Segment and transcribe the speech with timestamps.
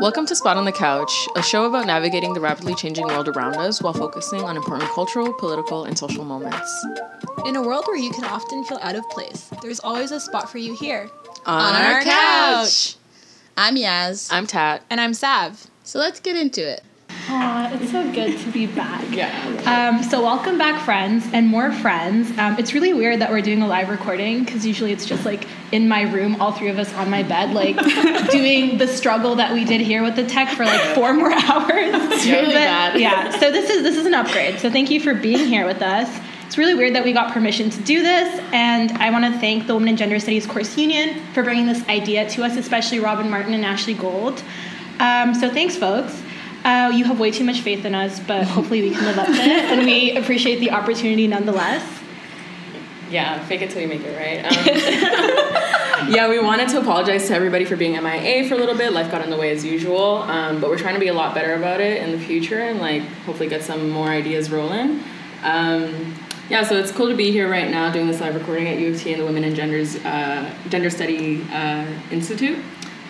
[0.00, 3.56] Welcome to Spot on the Couch, a show about navigating the rapidly changing world around
[3.56, 6.86] us while focusing on important cultural, political, and social moments.
[7.46, 10.48] In a world where you can often feel out of place, there's always a spot
[10.48, 11.10] for you here.
[11.46, 12.94] On, our, couch.
[13.56, 14.28] I'm Yaz.
[14.30, 14.84] I'm Tat.
[14.88, 15.66] And I'm Sav.
[15.82, 16.82] So let's get into it.
[17.30, 19.04] Aw, it's so good to be back.
[19.18, 19.32] Yeah.
[19.66, 22.30] Um, so welcome back, friends, and more friends.
[22.38, 25.46] Um, it's really weird that we're doing a live recording because usually it's just like
[25.72, 27.76] in my room, all three of us on my bed, like
[28.30, 31.90] doing the struggle that we did here with the tech for like four more hours.
[32.12, 33.00] It's really bad.
[33.00, 33.30] Yeah.
[33.40, 34.60] So this is this is an upgrade.
[34.60, 36.08] So thank you for being here with us.
[36.46, 39.66] It's really weird that we got permission to do this, and I want to thank
[39.66, 43.28] the Women in Gender Studies Course Union for bringing this idea to us, especially Robin
[43.28, 44.42] Martin and Ashley Gold.
[45.00, 46.22] Um, so thanks, folks.
[46.68, 49.26] Uh, you have way too much faith in us, but hopefully we can live up
[49.26, 51.82] to it, and we appreciate the opportunity nonetheless.
[53.08, 54.44] Yeah, fake it till you make it, right?
[54.44, 58.92] Um, yeah, we wanted to apologize to everybody for being MIA for a little bit.
[58.92, 61.34] Life got in the way as usual, um, but we're trying to be a lot
[61.34, 65.02] better about it in the future and like hopefully get some more ideas rolling.
[65.42, 66.14] Um,
[66.50, 68.92] yeah, so it's cool to be here right now doing this live recording at U
[68.92, 72.62] of T and the Women and Genders uh, Gender Study uh, Institute.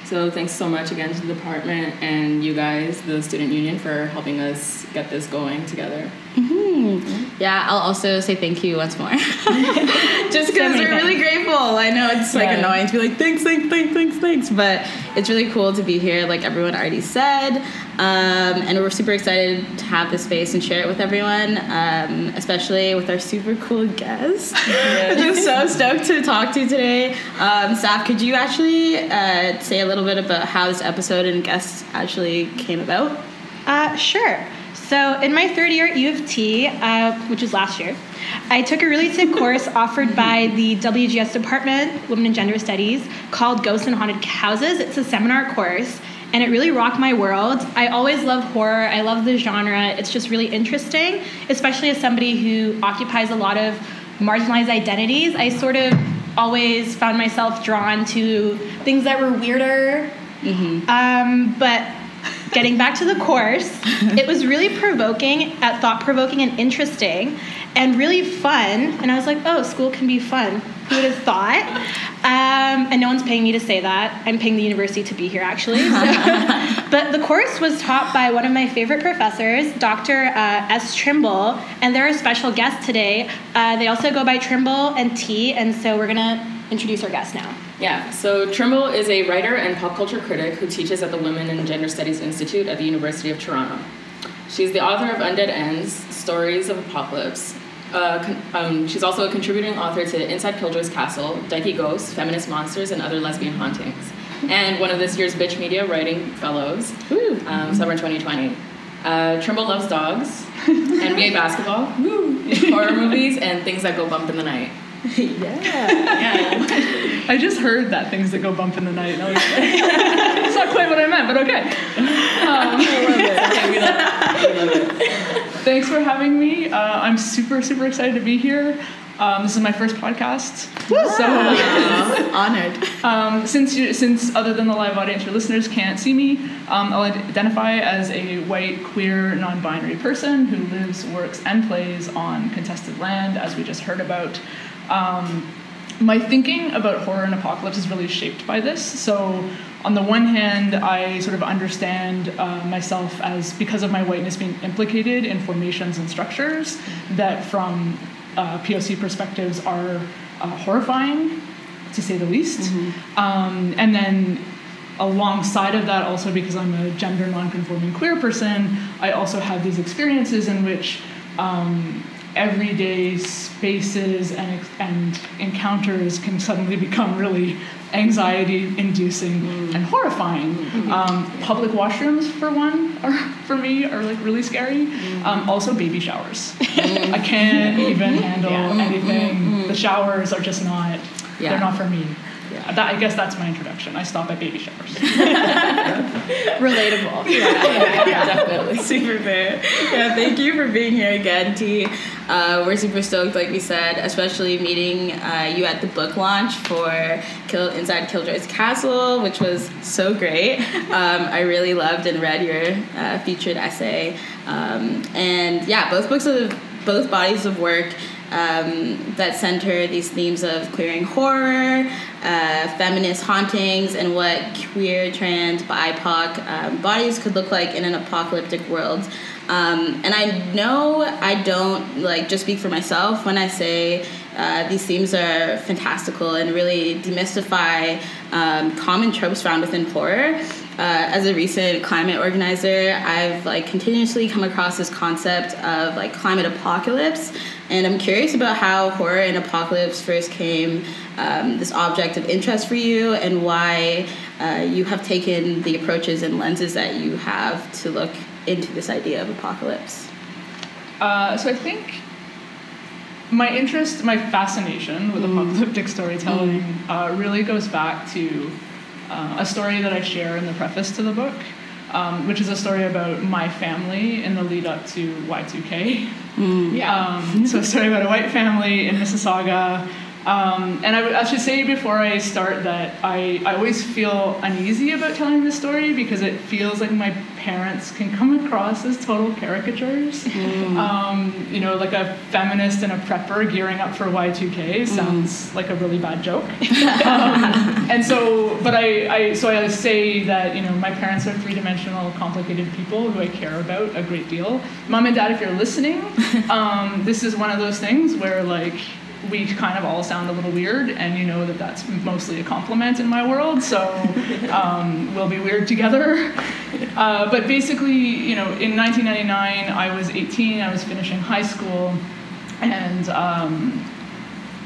[0.09, 4.07] So thanks so much again to the department and you guys, the student union, for
[4.07, 6.11] helping us get this going together.
[7.41, 9.11] Yeah, I'll also say thank you once more.
[10.31, 11.55] Just because many we're really grateful.
[11.55, 12.59] I know it's like Yeah.
[12.59, 15.99] annoying to be like thanks, thanks, thanks, thanks, thanks, but it's really cool to be
[15.99, 17.59] here, like everyone already said.
[17.99, 22.29] Um, and we're super excited to have this space and share it with everyone, um,
[22.37, 24.55] especially with our super cool guest.
[24.69, 27.13] I'm so stoked to talk to you today.
[27.39, 31.43] Um, Sav, could you actually uh, say a little bit about how this episode and
[31.43, 33.19] guests actually came about?
[33.67, 34.45] Uh, sure.
[34.89, 37.95] So, in my third year at U of T, uh, which was last year,
[38.49, 43.07] I took a really sick course offered by the WGS department, Women and Gender Studies,
[43.31, 44.81] called Ghosts and Haunted Houses.
[44.81, 46.01] It's a seminar course,
[46.33, 47.61] and it really rocked my world.
[47.77, 49.89] I always love horror, I love the genre.
[49.89, 53.75] It's just really interesting, especially as somebody who occupies a lot of
[54.21, 55.35] marginalized identities.
[55.35, 55.93] I sort of
[56.39, 60.11] always found myself drawn to things that were weirder.
[60.89, 61.83] Um, but
[62.53, 63.71] getting back to the course,
[64.19, 67.39] it was really provoking, at thought provoking, and interesting,
[67.77, 68.81] and really fun.
[69.01, 70.61] And I was like, oh, school can be fun.
[70.89, 71.63] Who would have thought?
[72.25, 74.23] Um, and no one's paying me to say that.
[74.25, 75.79] I'm paying the university to be here, actually.
[75.81, 80.27] So- but the course was taught by one of my favorite professors, Dr.
[80.27, 80.95] Uh, S.
[80.95, 83.29] Trimble, and they're a special guest today.
[83.55, 87.35] Uh, they also go by Trimble and T, and so we're gonna introduce our guest
[87.35, 87.55] now.
[87.81, 91.49] Yeah, so Trimble is a writer and pop culture critic who teaches at the Women
[91.49, 93.79] and Gender Studies Institute at the University of Toronto.
[94.49, 97.55] She's the author of Undead Ends Stories of Apocalypse.
[97.93, 102.49] Uh, con- um, she's also a contributing author to Inside Killjoy's Castle, Dykey Ghosts, Feminist
[102.49, 104.13] Monsters, and Other Lesbian Hauntings,
[104.49, 106.93] and one of this year's Bitch Media Writing Fellows,
[107.47, 108.57] um, summer 2020.
[109.05, 111.87] Uh, Trimble loves dogs, NBA basketball,
[112.75, 114.71] horror movies, and things that go bump in the night.
[115.17, 116.67] Yeah.
[117.29, 119.15] I just heard that things that go bump in the night.
[119.15, 119.45] And I was like,
[120.47, 121.63] it's not quite what I meant, but okay.
[122.47, 124.51] Um, Okay, we love it.
[124.51, 125.53] We love it.
[125.65, 126.71] thanks for having me.
[126.71, 128.79] Uh, I'm super, super excited to be here.
[129.19, 130.69] Um, this is my first podcast.
[130.89, 131.25] So,
[132.37, 132.79] Honored.
[133.05, 136.37] um, since you, since other than the live audience, your listeners can't see me,
[136.69, 142.51] um, I'll identify as a white, queer, non-binary person who lives, works, and plays on
[142.51, 144.41] contested land, as we just heard about.
[144.89, 145.53] Um,
[146.01, 148.85] my thinking about horror and apocalypse is really shaped by this.
[148.85, 149.49] So,
[149.85, 154.37] on the one hand, I sort of understand uh, myself as because of my whiteness
[154.37, 156.79] being implicated in formations and structures
[157.13, 157.99] that, from
[158.37, 160.01] uh, POC perspectives, are
[160.41, 161.41] uh, horrifying,
[161.95, 162.73] to say the least.
[163.17, 164.45] Um, and then
[165.01, 169.79] alongside of that, also because I'm a gender nonconforming queer person, I also have these
[169.79, 171.01] experiences in which
[171.39, 172.05] um,
[172.39, 177.57] everyday spaces and, and encounters can suddenly become really
[177.93, 179.75] anxiety inducing mm.
[179.75, 180.55] and horrifying.
[180.55, 180.93] Mm-hmm.
[180.93, 183.13] Um, public washrooms, for one, are,
[183.47, 184.87] for me, are like really scary.
[184.87, 185.25] Mm.
[185.25, 186.53] Um, also, baby showers.
[186.55, 187.13] Mm.
[187.13, 188.81] I can't even handle mm-hmm.
[188.81, 189.37] anything.
[189.37, 189.69] Mm-hmm.
[189.69, 191.01] The showers are just not,
[191.41, 191.51] Yeah.
[191.51, 192.07] they're not for me.
[192.53, 192.73] Yeah.
[192.73, 193.95] That, I guess that's my introduction.
[193.97, 194.95] I stop at baby showers.
[196.59, 197.29] Relatable.
[197.29, 198.77] yeah, Definitely.
[198.83, 199.61] super fair.
[199.93, 201.87] Yeah, thank you for being here again, T.
[202.29, 206.55] Uh, we're super stoked, like we said, especially meeting uh, you at the book launch
[206.57, 210.59] for Kill Inside Killjoy's Castle, which was so great.
[210.89, 214.17] Um, I really loved and read your uh, featured essay,
[214.47, 217.95] um, and yeah, both books of both bodies of work
[218.31, 221.89] um, that center these themes of queering horror,
[222.23, 224.43] uh, feminist hauntings, and what
[224.73, 229.09] queer, trans, BIPOC um, bodies could look like in an apocalyptic world.
[229.49, 234.07] Um, and I know I don't like just speak for myself when I say
[234.37, 238.01] uh, these themes are fantastical and really demystify
[238.31, 240.41] um, common tropes found within horror.
[240.79, 246.13] Uh, as a recent climate organizer, I've like continuously come across this concept of like
[246.13, 247.33] climate apocalypse,
[247.69, 250.85] and I'm curious about how horror and apocalypse first came
[251.17, 254.07] um, this object of interest for you, and why
[254.39, 258.13] uh, you have taken the approaches and lenses that you have to look
[258.49, 260.09] into this idea of apocalypse.
[261.01, 261.95] Uh, so I think
[263.31, 268.51] my interest, my fascination with apocalyptic storytelling uh, really goes back to
[269.11, 271.35] uh, a story that I share in the preface to the book,
[271.93, 276.09] um, which is a story about my family in the lead up to Y2K.
[277.13, 279.89] Um, so a story about a white family in Mississauga.
[280.27, 284.93] Um, and I, I should say before I start that I, I always feel uneasy
[284.93, 289.35] about telling this story because it feels like my parents can come across as total
[289.37, 290.27] caricatures.
[290.77, 295.71] Um, you know, like a feminist and a prepper gearing up for Y2K sounds like
[295.71, 296.45] a really bad joke.
[297.07, 301.33] um, and so, but I, I, so I say that, you know, my parents are
[301.39, 304.61] three dimensional, complicated people who I care about a great deal.
[304.89, 306.03] Mom and dad, if you're listening,
[306.51, 308.75] um, this is one of those things where, like,
[309.31, 312.45] we kind of all sound a little weird, and you know that that's mostly a
[312.45, 313.81] compliment in my world, so
[314.53, 316.33] um, we'll be weird together.
[316.97, 321.95] Uh, but basically, you know, in 1999, I was 18, I was finishing high school,
[322.61, 323.85] and um,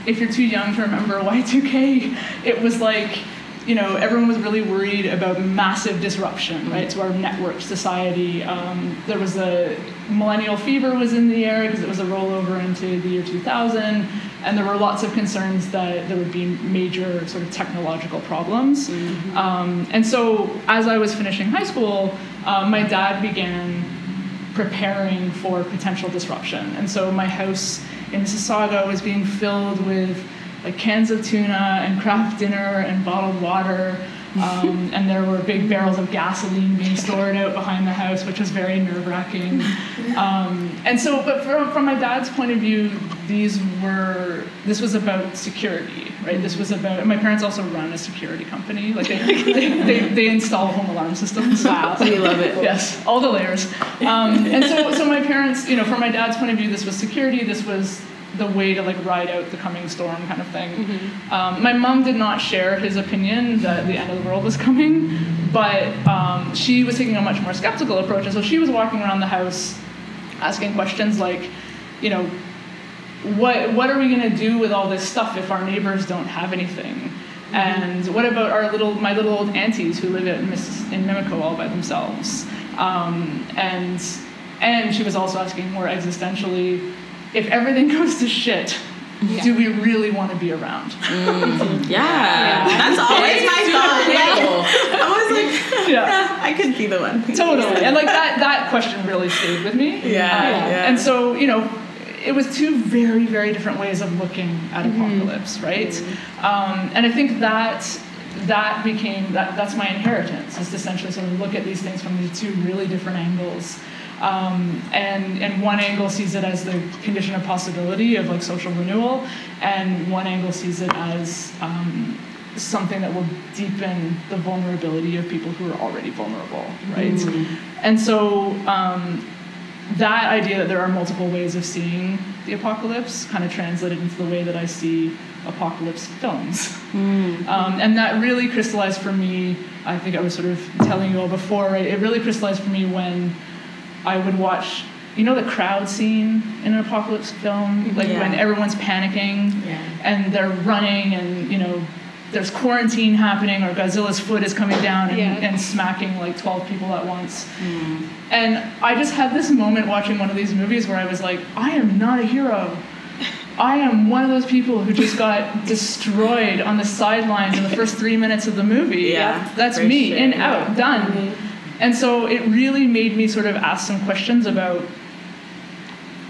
[0.07, 3.19] if you're too young to remember Y2K, it was like,
[3.67, 8.43] you know, everyone was really worried about massive disruption, right, to our network society.
[8.43, 9.77] Um, there was a
[10.09, 14.07] millennial fever was in the air because it was a rollover into the year 2000,
[14.45, 18.89] and there were lots of concerns that there would be major sort of technological problems.
[19.37, 23.85] Um, and so, as I was finishing high school, uh, my dad began
[24.55, 26.75] preparing for potential disruption.
[26.77, 27.83] And so my house
[28.13, 30.23] in Mississauga was being filled with
[30.65, 33.97] like cans of tuna and craft dinner and bottled water.
[34.37, 38.39] Um, and there were big barrels of gasoline being stored out behind the house, which
[38.39, 39.61] was very nerve wracking.
[40.17, 42.91] Um, and so, but from, from my dad's point of view,
[43.27, 46.41] these were, this was about security, right?
[46.41, 48.93] This was about, my parents also run a security company.
[48.93, 49.19] Like they,
[49.53, 51.65] they, they, they install home alarm systems.
[51.65, 51.97] Wow.
[52.01, 52.63] We love it.
[52.63, 53.67] Yes, all the layers.
[54.01, 56.85] Um, and so, so my parents, you know, from my dad's point of view, this
[56.85, 57.45] was security.
[57.45, 58.01] This was
[58.39, 60.71] the way to like ride out the coming storm, kind of thing.
[61.31, 64.57] Um, my mom did not share his opinion that the end of the world was
[64.57, 65.19] coming,
[65.53, 69.01] but um, she was taking a much more skeptical approach, and so she was walking
[69.01, 69.79] around the house,
[70.41, 71.51] asking questions like,
[72.01, 72.25] you know,
[73.37, 76.27] what what are we going to do with all this stuff if our neighbors don't
[76.27, 77.11] have anything?
[77.53, 81.41] And what about our little my little old aunties who live in, Miss, in Mimico
[81.41, 82.47] all by themselves?
[82.79, 84.03] Um, and
[84.61, 86.95] and she was also asking more existentially,
[87.35, 88.77] if everything goes to shit,
[89.43, 90.93] do we really want to be around?
[91.89, 94.07] Yeah, that's always my thought.
[94.09, 95.03] Yeah.
[95.05, 95.31] I was
[95.83, 96.39] like, Yeah.
[96.41, 97.23] I could be the one.
[97.35, 100.89] totally and like that that question really stayed with me Yeah, Um, yeah.
[100.89, 101.69] and so you know
[102.25, 105.03] it was two very very different ways of looking at Mm-hmm.
[105.03, 106.01] apocalypse right
[106.43, 107.83] um, and i think that
[108.47, 112.01] that became that that's my inheritance is to essentially sort of look at these things
[112.03, 113.79] from these two really different angles
[114.23, 118.73] um, and and one angle sees it as the condition of possibility of like social
[118.73, 119.27] renewal
[119.61, 122.19] and one angle sees it as um,
[122.57, 126.65] something that will deepen the vulnerability of people who are already vulnerable,
[126.97, 127.19] right?
[127.83, 129.27] And so um,
[129.97, 134.17] that idea that there are multiple ways of seeing the apocalypse kind of translated into
[134.17, 136.77] the way that I see apocalypse films.
[137.49, 141.21] Um, and that really crystallized for me, I think I was sort of telling you
[141.21, 141.87] all before, right?
[141.87, 143.35] It really crystallized for me when
[144.05, 144.85] I would watch,
[145.17, 148.21] you know, the crowd scene in an apocalypse film, like Yeah.
[148.21, 149.79] when everyone's panicking Yeah.
[150.03, 151.83] and they're running and, you know,
[152.33, 155.49] there's quarantine happening or Godzilla's foot is coming down and, Yeah.
[155.49, 157.47] and smacking like 12 people at once.
[157.63, 158.07] Mm.
[158.31, 161.41] And I just had this moment watching one of these movies where I was like,
[161.57, 162.75] I am not a hero.
[163.59, 167.69] I am one of those people who just got destroyed on the sidelines in the
[167.77, 169.11] first three minutes of the movie.
[169.13, 171.03] Yeah, That's me, sure, in, out, done.
[171.13, 171.49] Mm-hmm.
[171.83, 174.83] And so it really made me sort of ask some questions about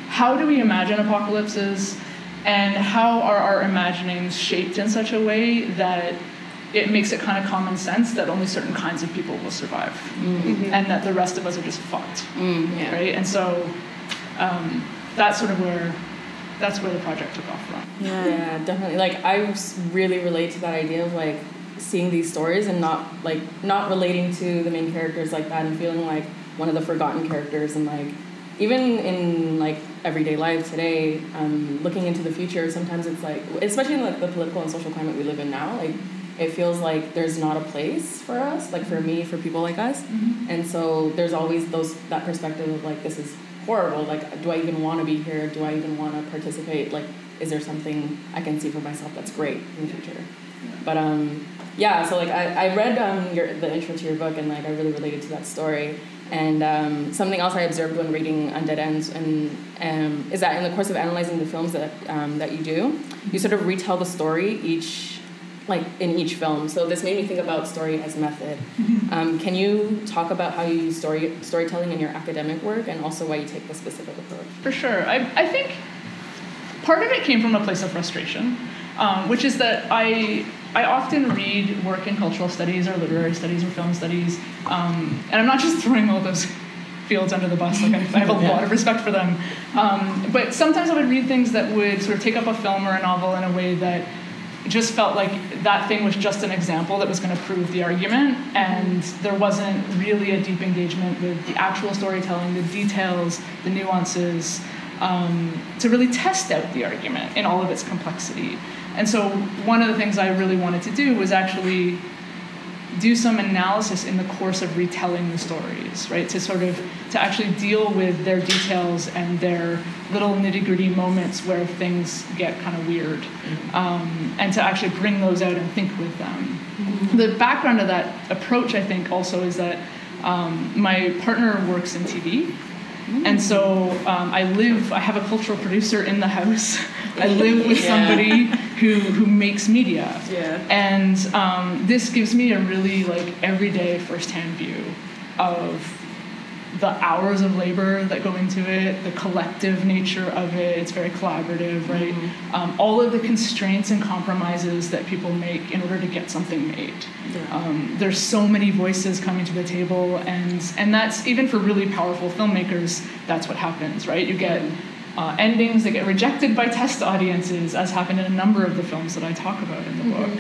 [0.09, 1.99] how do we imagine apocalypses
[2.47, 6.15] and how are our imaginings shaped in such a way that
[6.73, 9.95] it makes it kind of common sense that only certain kinds of people will survive
[10.23, 12.91] and that the rest of us are just fucked yeah.
[12.95, 13.69] right and so
[14.39, 14.83] um,
[15.17, 15.95] that's sort of where
[16.61, 17.83] that's where the project took off from.
[18.01, 18.97] Yeah, definitely.
[18.97, 19.53] Like i
[19.93, 21.37] really relate to that idea of like
[21.83, 25.79] seeing these stories and not like not relating to the main characters like that and
[25.79, 26.25] feeling like
[26.57, 28.07] one of the forgotten characters and like
[28.59, 33.95] even in like everyday life today, um, looking into the future, sometimes it's like especially
[33.95, 35.95] in like the political and social climate we live in now, like
[36.39, 39.79] it feels like there's not a place for us, like for me, for people like
[39.79, 40.03] us.
[40.49, 43.35] And so there's always those that perspective of like this is
[43.67, 44.03] horrible.
[44.05, 45.49] Like, do I even want to be here?
[45.49, 46.93] Do I even want to participate?
[46.93, 47.07] Like,
[47.41, 50.21] is there something I can see for myself that's great in the future?
[50.85, 51.47] But um,
[51.77, 52.05] yeah.
[52.05, 54.71] So like, I, I read um your the intro to your book and like I
[54.71, 55.99] really related to that story.
[56.31, 59.51] And um, something else I observed when reading Undead Ends and
[59.81, 62.99] um, is that in the course of analyzing the films that um, that you do,
[63.31, 65.21] you sort of retell the story each
[65.69, 66.69] like in each film.
[66.69, 68.59] So this made me think about story as method.
[69.13, 73.05] Um, can you talk about how you use story storytelling in your academic work and
[73.05, 74.47] also why you take this specific approach?
[74.63, 75.07] For sure.
[75.07, 75.71] I, I think
[76.83, 78.57] part of it came from a place of frustration,
[78.99, 83.63] um, which is that I, I often read work in cultural studies or literary studies
[83.63, 86.47] or film studies, um, and I'm not just throwing all those
[87.07, 89.37] fields under the bus, like I, I have a lot of respect for them.
[89.77, 92.87] Um, but sometimes I would read things that would sort of take up a film
[92.87, 94.07] or a novel in a way that
[94.69, 95.33] just felt like
[95.65, 99.35] that thing was just an example that was going to prove the argument, and there
[99.35, 104.61] wasn't really a deep engagement with the actual storytelling, the details, the nuances,
[105.01, 108.57] um, to really test out the argument in all of its complexity.
[108.97, 109.29] And so,
[109.65, 111.99] one of the things I really wanted to do was actually
[113.01, 116.29] do some analysis in the course of retelling the stories, right?
[116.29, 116.81] To sort of
[117.11, 119.83] to actually deal with their details and their
[120.13, 123.25] little nitty gritty moments where things get kind of weird,
[123.73, 126.59] um, and to actually bring those out and think with them.
[127.15, 129.79] The background of that approach, I think, also is that
[130.23, 132.55] um, my partner works in TV.
[133.25, 136.79] And so um, I live, I have a cultural producer in the house.
[137.19, 137.89] I live with Yeah.
[138.07, 138.45] somebody
[138.81, 140.21] who, who makes media.
[140.31, 140.65] Yeah.
[140.71, 144.83] And um, this gives me a really like everyday firsthand view
[145.39, 145.81] of
[146.81, 150.79] the hours of labor that go into it, the collective nature of it.
[150.79, 152.15] It's very collaborative, right?
[152.55, 156.69] Um, all of the constraints and compromises that people make in order to get something
[156.69, 157.05] made.
[157.51, 161.89] Um, there's so many voices coming to the table, and and that's even for really
[161.89, 163.07] powerful filmmakers.
[163.27, 164.27] That's what happens, right?
[164.27, 164.63] You get
[165.17, 168.83] uh, endings that get rejected by test audiences, as happened in a number of the
[168.83, 170.31] films that I talk about in the book.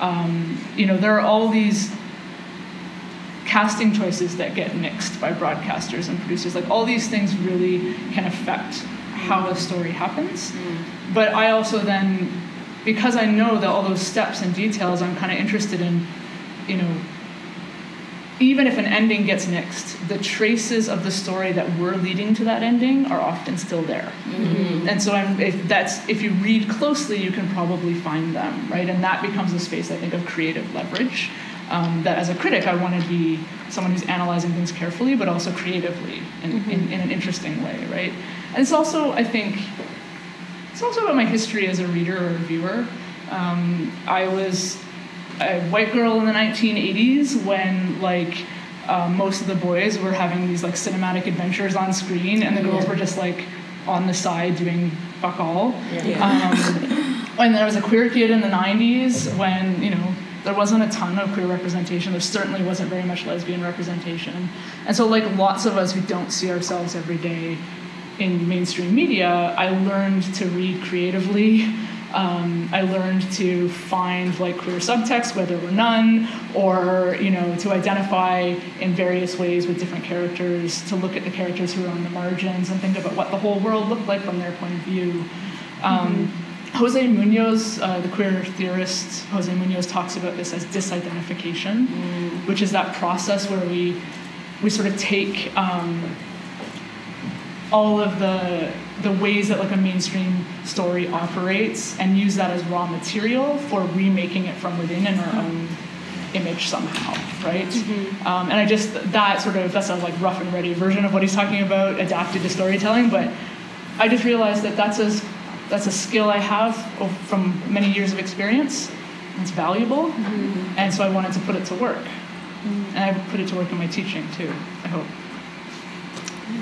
[0.00, 1.90] Um, you know, there are all these
[3.58, 6.54] casting choices that get mixed by broadcasters and producers.
[6.54, 8.76] Like all these things really can affect
[9.26, 10.52] how a story happens.
[10.52, 10.84] Mm.
[11.12, 12.30] But I also then,
[12.84, 16.06] because I know that all those steps and details, I'm kind of interested in,
[16.68, 17.00] you know,
[18.38, 22.44] even if an ending gets nixed, the traces of the story that were leading to
[22.44, 24.12] that ending are often still there.
[24.26, 24.88] Mm-hmm.
[24.88, 28.88] And so I'm, if that's if you read closely, you can probably find them, right?
[28.88, 31.32] And that becomes a space I think of creative leverage.
[31.70, 35.28] Um, that as a critic, I want to be someone who's analyzing things carefully, but
[35.28, 38.12] also creatively in, in, in an interesting way, right?
[38.54, 39.60] And it's also, I think,
[40.72, 42.86] it's also about my history as a reader or a viewer.
[43.30, 44.82] Um, I was
[45.40, 48.46] a white girl in the 1980s when like
[48.86, 52.62] uh, most of the boys were having these like cinematic adventures on screen, and the
[52.62, 53.44] girls were just like
[53.86, 55.74] on the side doing fuck all.
[56.22, 60.14] Um, and then I was a queer kid in the 90s when you know
[60.44, 62.12] there wasn't a ton of queer representation.
[62.12, 64.48] There certainly wasn't very much lesbian representation,
[64.86, 67.58] and so like lots of us who don't see ourselves every day
[68.18, 71.64] in mainstream media, I learned to read creatively.
[72.12, 77.54] Um, I learned to find like queer subtext where there were none, or you know,
[77.56, 81.90] to identify in various ways with different characters, to look at the characters who are
[81.90, 84.72] on the margins and think about what the whole world looked like from their point
[84.72, 85.24] of view.
[85.82, 86.32] Um,
[86.74, 91.86] Jose Munoz, uh, the queer theorist, Jose Munoz talks about this as disidentification,
[92.46, 94.00] which is that process where we
[94.62, 96.16] we sort of take um,
[97.72, 98.72] all of the
[99.02, 103.82] the ways that like a mainstream story operates and use that as raw material for
[103.94, 105.68] remaking it from within in our own
[106.34, 107.12] image somehow,
[107.46, 107.72] right?
[108.26, 111.12] Um, and I just that sort of that's a like rough and ready version of
[111.12, 113.10] what he's talking about, adapted to storytelling.
[113.10, 113.30] But
[113.98, 115.10] I just realized that that's a
[115.68, 116.76] that's a skill I have
[117.28, 118.90] from many years of experience.
[119.40, 120.12] It's valuable,
[120.76, 122.04] and so I wanted to put it to work,
[122.64, 124.52] and I put it to work in my teaching too.
[124.84, 125.06] I hope.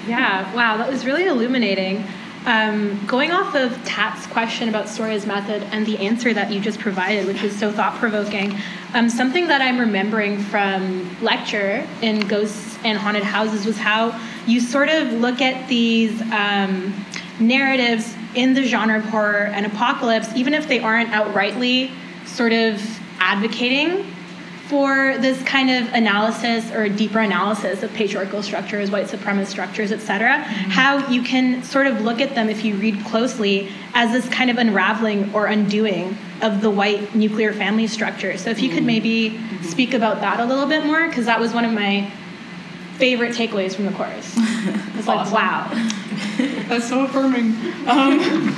[0.07, 2.05] Yeah, wow, that was really illuminating.
[2.45, 6.61] Um, going off of Tat's question about story as method and the answer that you
[6.61, 8.57] just provided, which was so thought provoking,
[8.95, 14.61] um, something that I'm remembering from lecture in Ghosts and Haunted Houses was how you
[14.61, 16.95] sort of look at these um,
[17.41, 21.91] narratives in the genre of horror and apocalypse, even if they aren't outrightly
[22.27, 22.81] sort of
[23.19, 24.05] advocating
[24.69, 30.01] for this kind of analysis or deeper analysis of patriarchal structures, white supremacist structures, et
[30.01, 30.71] cetera, mm-hmm.
[30.71, 34.51] how you can sort of look at them if you read closely as this kind
[34.51, 38.37] of unraveling or undoing of the white nuclear family structure.
[38.37, 38.87] So if you could mm-hmm.
[38.87, 39.65] maybe mm-hmm.
[39.65, 42.11] speak about that a little bit more, because that was one of my
[42.97, 44.37] favorite takeaways from the course.
[44.97, 45.69] It's like, wow.
[46.69, 47.55] That's so affirming.
[47.87, 48.51] Um,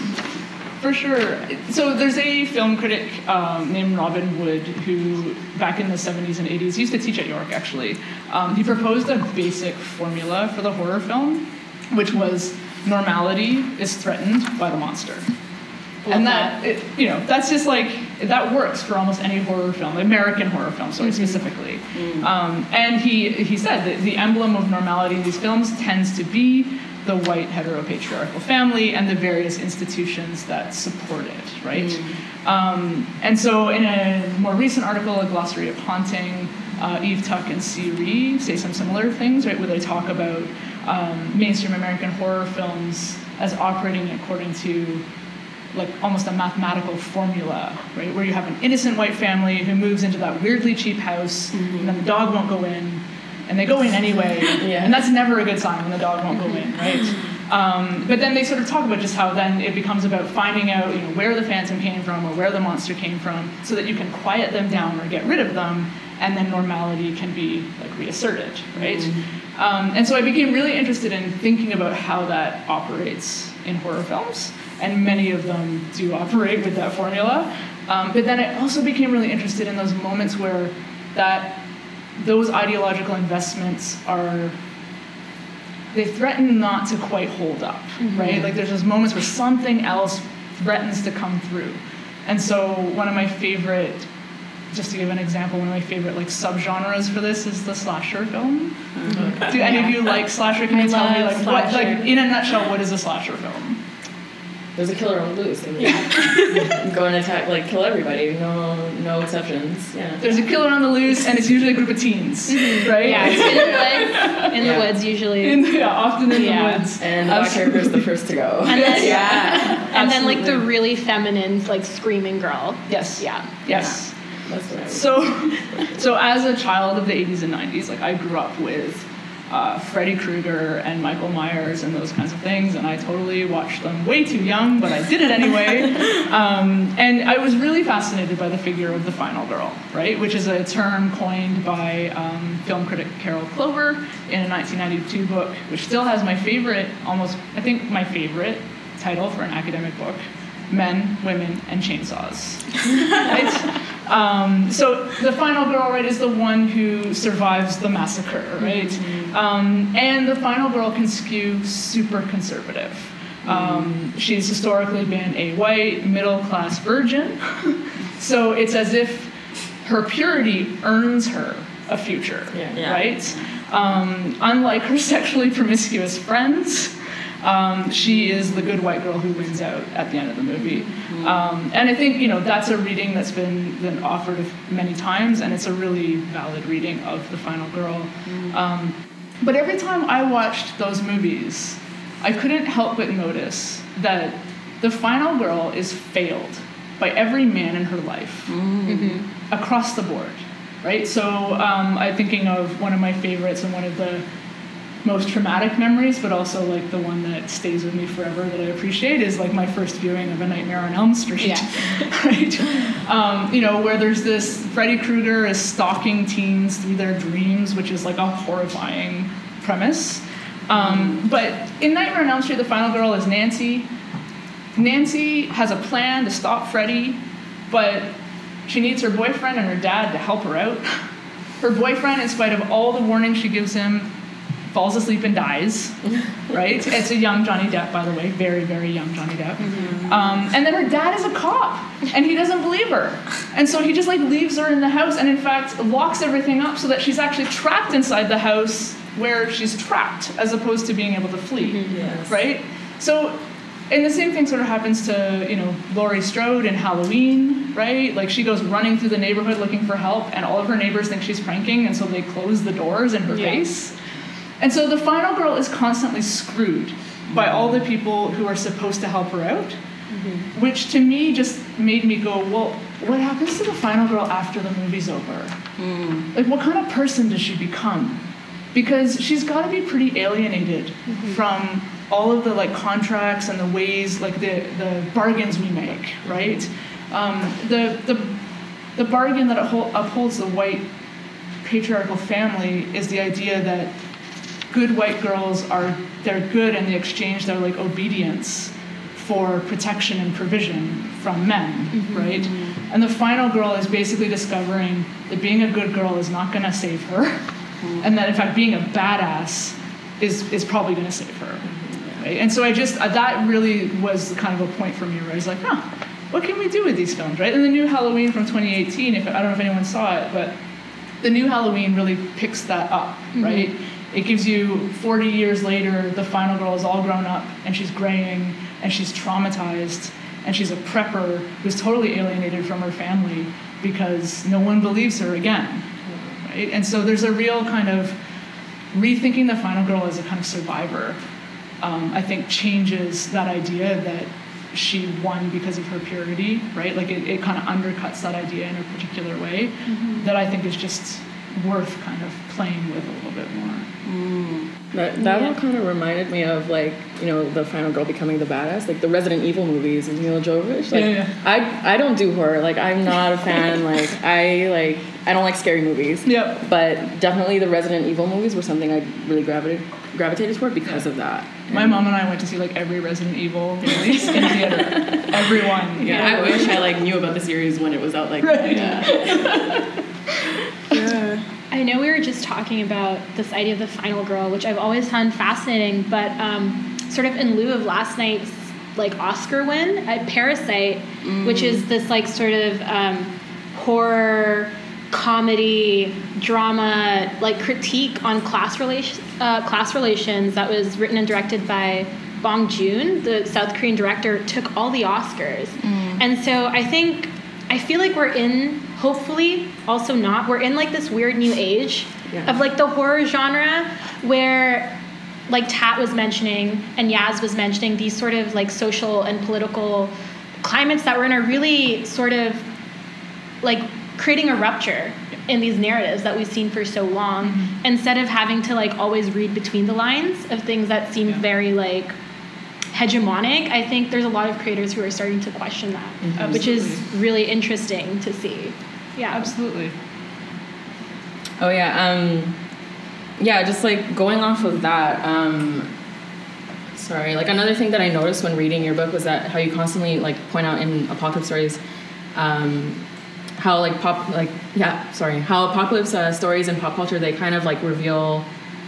[0.81, 1.39] for sure.
[1.71, 6.49] So there's a film critic um, named Robin Wood who, back in the 70s and
[6.49, 7.97] 80s, used to teach at York actually.
[8.31, 11.47] Um, he proposed a basic formula for the horror film,
[11.95, 15.17] which was normality is threatened by the monster.
[16.13, 19.97] And that, it, you know, that's just like, that works for almost any horror film,
[19.97, 21.25] American horror film, sorry, mm-hmm.
[21.25, 21.79] specifically.
[21.95, 22.25] Mm.
[22.25, 26.25] Um, and he, he said that the emblem of normality in these films tends to
[26.25, 31.85] be the white heteropatriarchal family and the various institutions that support it, right?
[31.85, 32.47] Mm.
[32.47, 36.49] Um, and so, in a more recent article, A Glossary of Haunting,
[36.81, 37.91] uh, Eve Tuck and C.
[37.91, 40.43] Ree say some similar things, right, where they talk about
[40.87, 45.05] um, mainstream American horror films as operating according to
[45.75, 48.15] like almost a mathematical formula, right?
[48.15, 51.79] Where you have an innocent white family who moves into that weirdly cheap house, mm-hmm.
[51.79, 53.01] and then the dog won't go in,
[53.49, 54.85] and they go in anyway, yeah.
[54.85, 57.15] and that's never a good sign when the dog won't go in, right?
[57.51, 60.71] Um, but then they sort of talk about just how then it becomes about finding
[60.71, 63.75] out, you know, where the phantom came from or where the monster came from, so
[63.75, 67.35] that you can quiet them down or get rid of them, and then normality can
[67.35, 68.99] be like reasserted, right?
[68.99, 69.61] Mm-hmm.
[69.61, 74.03] Um, and so I became really interested in thinking about how that operates in horror
[74.03, 77.57] films, and many of them do operate with that formula.
[77.89, 80.71] Um, but then I also became really interested in those moments where
[81.15, 81.61] that
[82.25, 84.51] those ideological investments are
[85.95, 88.21] they threaten not to quite hold up, mm-hmm.
[88.21, 88.43] right?
[88.43, 90.21] Like there's those moments where something else
[90.57, 91.73] threatens to come through.
[92.27, 94.07] And so one of my favorite
[94.75, 97.75] just to give an example, one of my favorite like subgenres for this is the
[97.75, 98.71] slasher film.
[98.71, 99.53] Mm-hmm.
[99.53, 100.67] Do any of you like slasher?
[100.67, 101.51] Can you tell me like slasher.
[101.51, 103.78] what like in a nutshell what is a slasher film?
[104.79, 105.67] There's a killer on the loose.
[105.67, 106.93] I mean, yeah.
[106.95, 108.35] go and attack, like kill everybody.
[108.35, 109.93] No, no exceptions.
[109.93, 110.17] Yeah.
[110.21, 112.89] There's a killer on the loose, and it's usually a group of teens, mm-hmm.
[112.89, 113.09] right?
[113.09, 114.55] Yeah, in the woods.
[114.57, 114.73] In yeah.
[114.73, 115.51] the woods, usually.
[115.51, 116.71] In the, yeah, often in yeah.
[116.71, 117.03] the woods.
[117.03, 118.63] And the black character is the first to go.
[118.69, 120.01] And then, yeah.
[120.01, 122.77] and then like the really feminine, like screaming girl.
[122.89, 123.21] Yes.
[123.21, 123.45] Yeah.
[123.67, 124.15] Yes.
[124.87, 125.25] So,
[125.99, 129.08] so as a child of the 80s and 90s, like I grew up with
[129.51, 133.83] uh, Freddy Krueger and Michael Myers and those kinds of things, and I totally watched
[133.83, 135.97] them way too young, but I did it anyway.
[136.29, 140.19] Um, and I was really fascinated by the figure of the final girl, right?
[140.19, 143.91] Which is a term coined by um, film critic Carol Clover
[144.31, 148.61] in a 1992 book, which still has my favorite, almost, I think my favorite
[148.99, 150.17] title for an academic book
[150.71, 152.63] men, women, and chainsaws.
[153.11, 154.11] right?
[154.11, 158.89] Um, so the final girl, right, is the one who survives the massacre, right?
[158.89, 159.18] Mm-hmm.
[159.35, 162.97] Um, and the final girl can skew super conservative.
[163.47, 167.39] Um, she's historically been a white, middle class virgin.
[168.19, 169.27] so it's as if
[169.87, 171.57] her purity earns her
[171.89, 172.93] a future, yeah.
[172.93, 173.37] right?
[173.73, 176.95] Um, unlike her sexually promiscuous friends,
[177.43, 180.43] um, she is the good white girl who wins out at the end of the
[180.43, 180.83] movie.
[181.25, 185.41] Um, and I think you know that's a reading that's been been offered many times,
[185.41, 188.07] and it's a really valid reading of the final girl.
[188.55, 188.93] Um,
[189.43, 191.79] but every time I watched those movies,
[192.23, 194.35] I couldn't help but notice that
[194.81, 196.51] the final girl is failed
[196.99, 199.53] by every man in her life mm-hmm.
[199.53, 200.33] across the board
[200.85, 201.23] right so
[201.55, 204.21] um, i'm thinking of one of my favorites and one of the
[205.09, 208.65] most traumatic memories, but also like the one that stays with me forever that I
[208.65, 211.49] appreciate is like my first viewing of A Nightmare on Elm Street.
[211.49, 211.57] Yeah.
[212.25, 212.61] right?
[213.09, 217.91] Um, you know, where there's this Freddy Krueger is stalking teens through their dreams, which
[217.91, 219.31] is like a horrifying
[219.63, 220.23] premise.
[220.69, 223.89] Um, but in Nightmare on Elm Street, the final girl is Nancy.
[224.77, 227.19] Nancy has a plan to stop Freddy,
[227.73, 228.03] but
[228.67, 230.79] she needs her boyfriend and her dad to help her out.
[231.59, 234.13] Her boyfriend, in spite of all the warnings she gives him,
[234.73, 235.91] falls asleep and dies,
[236.51, 236.87] right?
[236.87, 239.57] It's a young Johnny Depp, by the way, very, very young Johnny Depp.
[239.57, 240.13] Mm-hmm.
[240.13, 241.79] Um, and then her dad is a cop,
[242.15, 243.19] and he doesn't believe her.
[243.55, 246.61] And so he just like leaves her in the house, and in fact locks everything
[246.61, 250.95] up so that she's actually trapped inside the house where she's trapped, as opposed to
[250.95, 251.97] being able to flee, mm-hmm.
[251.97, 252.31] yes.
[252.31, 252.65] right?
[252.99, 253.39] So
[253.91, 258.15] and the same thing sort of happens to you know Laurie Strode in Halloween, right?
[258.15, 261.09] Like she goes running through the neighborhood looking for help, and all of her neighbors
[261.09, 263.51] think she's pranking, and so they close the doors in her yeah.
[263.51, 263.97] face.
[264.61, 266.93] And so the final girl is constantly screwed
[267.35, 270.61] by all the people who are supposed to help her out, mm-hmm.
[270.61, 272.73] which to me just made me go, well,
[273.07, 275.47] what happens to the final girl after the movie's over?
[275.77, 276.35] Mm.
[276.35, 278.19] Like, what kind of person does she become?
[278.75, 281.33] Because she's got to be pretty alienated mm-hmm.
[281.33, 286.15] from all of the like contracts and the ways, like the the bargains we make,
[286.27, 286.69] right?
[287.13, 288.21] Um, the the
[288.97, 290.81] the bargain that upholds the white
[291.65, 293.95] patriarchal family is the idea that
[294.73, 298.73] good white girls are they're good and they exchange their like obedience
[299.15, 302.17] for protection and provision from men mm-hmm.
[302.17, 302.47] right?
[302.93, 306.65] And the final girl is basically discovering that being a good girl is not going
[306.65, 308.03] to save her mm-hmm.
[308.05, 309.79] and that in fact being a badass
[310.21, 311.59] is is probably going to save her
[312.23, 312.39] right?
[312.39, 315.33] And so i just uh, that really was kind of a point for me where
[315.33, 315.81] i was like huh
[316.31, 317.55] what can we do with these films right?
[317.55, 320.53] And the new halloween from 2018 if i don't know if anyone saw it but
[321.23, 323.45] the new Halloween really picks that up, mm-hmm.
[323.45, 323.71] right?
[324.15, 327.91] It gives you 40 years later, the final girl is all grown up and she's
[327.91, 330.13] graying and she's traumatized
[330.47, 333.47] and she's a prepper who's totally alienated from her family
[333.83, 335.83] because no one believes her again,
[336.47, 336.71] right?
[336.71, 338.13] And so there's a real kind of
[338.95, 341.15] rethinking the final girl as a kind of survivor.
[341.83, 344.27] Um, I think changes that idea that
[344.75, 346.97] she won because of her purity, right?
[346.97, 349.71] Like it, it kind of undercuts that idea in a particular way
[350.25, 351.21] that I think is just
[351.67, 353.75] worth kind of playing with a little bit more.
[354.09, 354.71] Mm.
[354.95, 358.39] That, that all kind of reminded me of like you know the final girl becoming
[358.39, 360.91] the badass, like the Resident Evil movies and Milla Jovovich.
[360.91, 361.35] Like, Yeah, yeah.
[361.45, 362.61] I I don't do horror.
[362.61, 363.85] Like I'm not a fan.
[363.93, 366.27] like I like I don't like scary movies.
[366.27, 366.71] Yep.
[366.71, 371.17] But definitely the Resident Evil movies were something I really gravitated gravitated toward because of
[371.17, 371.47] that.
[371.71, 375.23] My mom and I went to see like every Resident Evil release in theater.
[375.35, 376.07] Everyone.
[376.07, 378.31] Yeah, I wish I like knew about the series when it was out.
[378.31, 378.75] Like, Right.
[378.75, 380.03] yeah.
[381.71, 384.79] I know we were just talking about this idea of the final girl, which I've
[384.79, 388.51] always found fascinating, but um, sort of in lieu of last night's
[388.97, 390.99] like Oscar win at Parasite,
[391.47, 393.23] which is this like sort of um,
[393.77, 394.73] horror
[395.11, 401.67] comedy drama like critique on class relation uh, class relations that was written and directed
[401.67, 402.07] by
[402.43, 405.69] Bong Joon, the South Korean director, took all the Oscars,
[406.21, 407.29] and so I think
[407.71, 412.07] I feel like we're in, hopefully, also not, we're in like this weird new age
[412.33, 412.51] Yeah.
[412.51, 413.85] of like the horror genre
[414.23, 414.99] where,
[415.51, 420.09] like Tat was mentioning and Yaz was mentioning, these sort of like social and political
[420.63, 422.55] climates that we're in are really sort of
[423.63, 423.81] like
[424.19, 425.13] creating a rupture
[425.49, 427.87] in these narratives that we've seen for so long mm-hmm.
[427.87, 431.73] instead of having to like always read between the lines of things that seem very
[431.73, 432.11] like
[432.99, 436.67] hegemonic i think there's a lot of creators who are starting to question that which
[436.67, 436.85] is
[437.15, 438.73] really interesting to see
[439.17, 439.91] yeah Absolutely.
[441.61, 442.11] Oh yeah.
[442.11, 442.55] Um,
[443.41, 445.25] yeah, just like going off of that.
[445.25, 445.89] Um,
[446.95, 447.35] sorry.
[447.35, 450.21] Like another thing that I noticed when reading your book was that how you constantly
[450.21, 451.79] like point out in apocalypse stories,
[452.37, 452.95] um,
[453.57, 457.55] how like pop like yeah sorry how apocalypse uh, stories and pop culture they kind
[457.55, 458.45] of like reveal.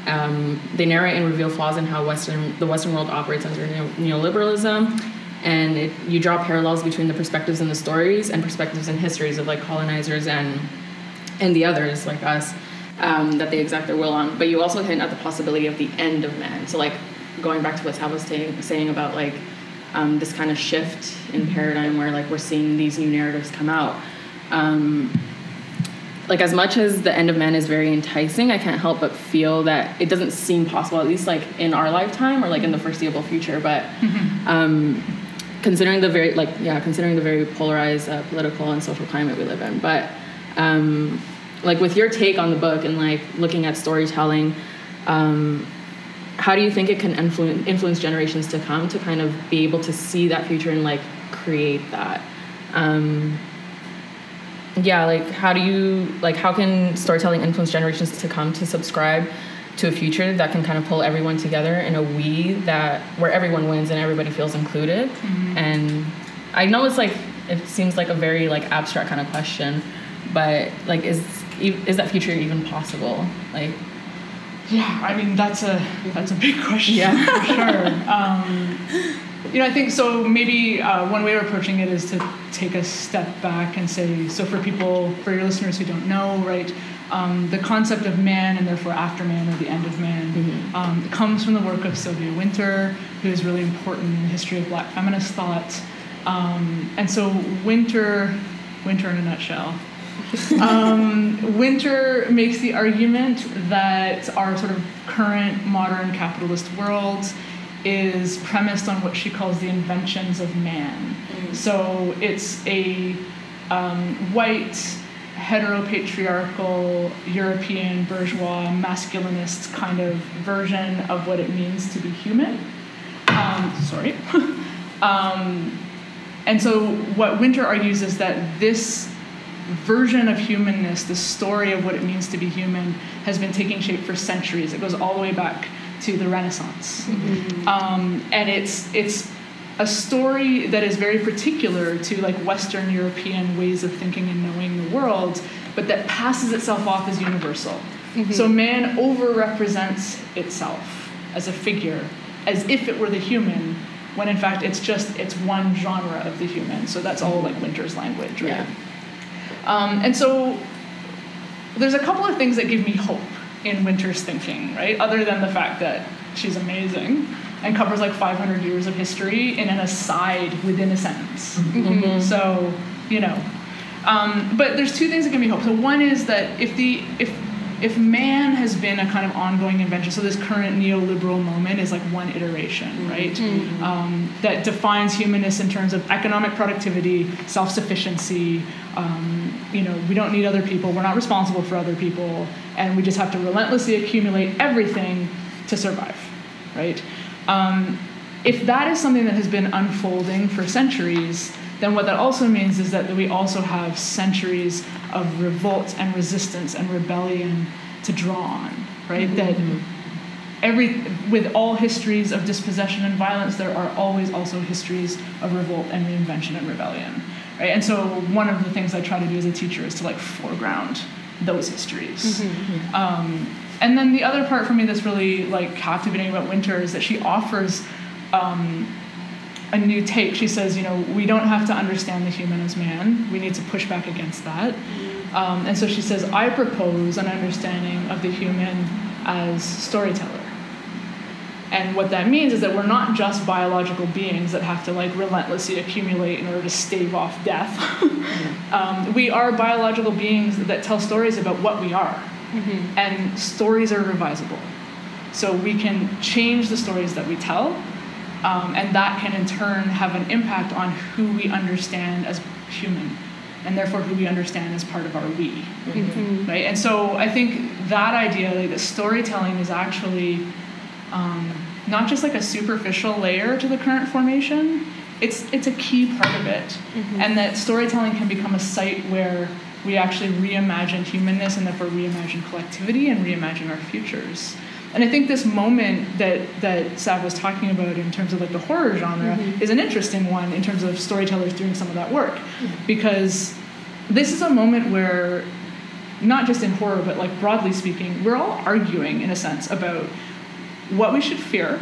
[0.07, 3.89] Um, they narrate and reveal flaws in how Western the Western world operates under neo-
[3.99, 5.03] neoliberalism,
[5.43, 9.39] and it, you draw parallels between the perspectives in the stories and perspectives and histories
[9.39, 10.61] of like colonizers and
[11.41, 12.55] and the others like us
[12.99, 14.39] um, that they exact their will on.
[14.39, 16.67] But you also hint at the possibility of the end of man.
[16.67, 16.93] So like
[17.43, 19.35] going back to what Tab was saying, saying about like
[19.95, 23.69] um, this kind of shift in paradigm where like we're seeing these new narratives come
[23.69, 24.01] out.
[24.51, 25.13] Um,
[26.31, 29.13] like as much as the end of man is very enticing, I can't help but
[29.13, 32.71] feel that it doesn't seem possible, at least like in our lifetime or like in
[32.71, 33.59] the foreseeable future.
[33.59, 33.85] But
[34.47, 35.03] um,
[35.63, 39.45] considering the very like yeah, considering the very polarized uh, political and social climate we
[39.45, 40.09] live in, but
[40.57, 41.21] um,
[41.65, 44.55] like with your take on the book and like looking at storytelling,
[45.09, 45.67] um,
[46.37, 49.65] how do you think it can influence influence generations to come to kind of be
[49.65, 51.01] able to see that future and like
[51.33, 52.23] create that?
[52.73, 53.37] Um,
[54.85, 59.29] yeah like how do you like how can storytelling influence generations to come to subscribe
[59.77, 63.33] to a future that can kind of pull everyone together in a we that where
[63.33, 65.09] everyone wins and everybody feels included?
[65.09, 65.59] Mm-hmm.
[65.59, 66.07] And
[66.55, 67.17] i know it's like
[67.49, 69.83] it seems like a very like abstract kind of question
[70.33, 71.21] but like is
[71.61, 73.25] is that future even possible?
[73.53, 73.71] Like
[74.71, 77.25] Yeah, I mean that's a that's a big question Yeah.
[77.25, 78.11] for sure.
[78.11, 78.79] Um,
[79.53, 80.23] you know, I think so.
[80.23, 84.29] Maybe uh, one way of approaching it is to take a step back and say,
[84.29, 86.73] so for people, for your listeners who don't know, right,
[87.11, 91.09] um, the concept of man and therefore after man or the end of man um,
[91.11, 94.69] comes from the work of Sylvia Wynter, who is really important in the history of
[94.69, 95.81] Black feminist thought.
[96.27, 97.31] Um, and so
[97.65, 98.39] Wynter,
[98.85, 99.75] Wynter in a nutshell,
[100.61, 107.25] um, Wynter makes the argument that our sort of current modern capitalist world
[107.85, 111.17] is premised on what she calls the inventions of man.
[111.53, 113.17] So it's a
[113.71, 114.77] um, white,
[115.37, 122.59] heteropatriarchal, European, bourgeois, masculinist kind of version of what it means to be human.
[123.29, 124.15] Um, sorry.
[125.03, 125.79] um,
[126.47, 129.13] and so what Wynter argues is that this
[129.71, 132.93] version of humanness, the story of what it means to be human,
[133.25, 134.73] has been taking shape for centuries.
[134.73, 135.69] It goes all the way back
[136.03, 137.09] to the Renaissance,
[137.67, 139.31] um, and it's it's
[139.79, 144.77] a story that is very particular to like Western European ways of thinking and knowing
[144.77, 145.41] the world,
[145.75, 147.79] but that passes itself off as universal.
[148.33, 152.05] So man overrepresents itself as a figure,
[152.47, 153.77] as if it were the human,
[154.17, 156.87] when in fact it's just it's one genre of the human.
[156.87, 158.49] So that's all like Wynter's language, right?
[158.49, 158.67] Yeah.
[159.67, 160.59] Um, and so
[161.77, 163.21] there's a couple of things that give me hope
[163.65, 164.99] in Wynter's thinking, right?
[165.01, 167.27] Other than the fact that she's amazing
[167.63, 171.59] and covers like 500 years of history in an aside within a sentence.
[172.21, 172.73] So,
[173.09, 173.39] you know.
[174.07, 175.63] Um, but there's two things that give me hope.
[175.63, 177.31] So one is that if the if
[177.83, 181.93] if man has been a kind of ongoing invention, so this current neoliberal moment is
[181.93, 183.39] like one iteration, right?
[183.83, 188.63] Um, that defines humanness in terms of economic productivity, self-sufficiency.
[188.97, 190.93] Um, you know, we don't need other people.
[190.93, 195.29] We're not responsible for other people, and we just have to relentlessly accumulate everything
[195.69, 196.17] to survive,
[196.75, 197.03] right?
[197.49, 197.99] Um,
[198.45, 202.79] if that is something that has been unfolding for centuries, then what that also means
[202.79, 207.67] is that we also have centuries of revolt and resistance and rebellion
[208.05, 208.75] to draw on,
[209.09, 209.35] right?
[209.37, 209.57] That
[210.63, 215.87] every with all histories of dispossession and violence, there are always also histories of revolt
[215.91, 217.23] and reinvention and rebellion,
[217.59, 217.71] right?
[217.71, 220.05] And so one of the things I try to do as a teacher is to
[220.05, 221.03] like foreground
[221.43, 222.41] those histories.
[222.95, 226.93] Um, and then the other part for me that's really like captivating about Wynter is
[226.93, 227.83] that she offers
[228.35, 228.87] um,
[229.73, 230.35] a new take.
[230.35, 233.31] She says, you know, we don't have to understand the human as man.
[233.31, 234.75] We need to push back against that.
[235.35, 238.85] Um, and so she says, I propose an understanding of the human
[239.25, 240.41] as storyteller.
[241.71, 245.15] And what that means is that we're not just biological beings that have to like
[245.15, 248.03] relentlessly accumulate in order to stave off death.
[248.73, 252.21] um, we are biological beings that tell stories about what we are,
[252.97, 254.59] and stories are revisable.
[255.33, 257.81] So we can change the stories that we tell,
[258.43, 263.17] um, and that can in turn have an impact on who we understand as human,
[263.65, 265.65] and therefore who we understand as part of our we.
[266.47, 266.65] Right?
[266.65, 270.47] And so I think that idea, like that storytelling is actually
[271.13, 271.53] um,
[271.87, 274.87] not just like a superficial layer to the current formation.
[275.21, 276.79] It's it's a key part of it,
[277.21, 279.49] and that storytelling can become a site where
[279.85, 284.57] we actually reimagine humanness and therefore reimagine collectivity and reimagine our futures.
[284.93, 288.51] And I think this moment that that Sav was talking about in terms of like
[288.51, 292.11] the horror genre is an interesting one in terms of storytellers doing some of that
[292.13, 292.39] work,
[292.87, 293.55] because
[294.09, 295.45] this is a moment where
[296.21, 300.05] not just in horror but like broadly speaking, we're all arguing in a sense about
[300.91, 301.79] what we should fear,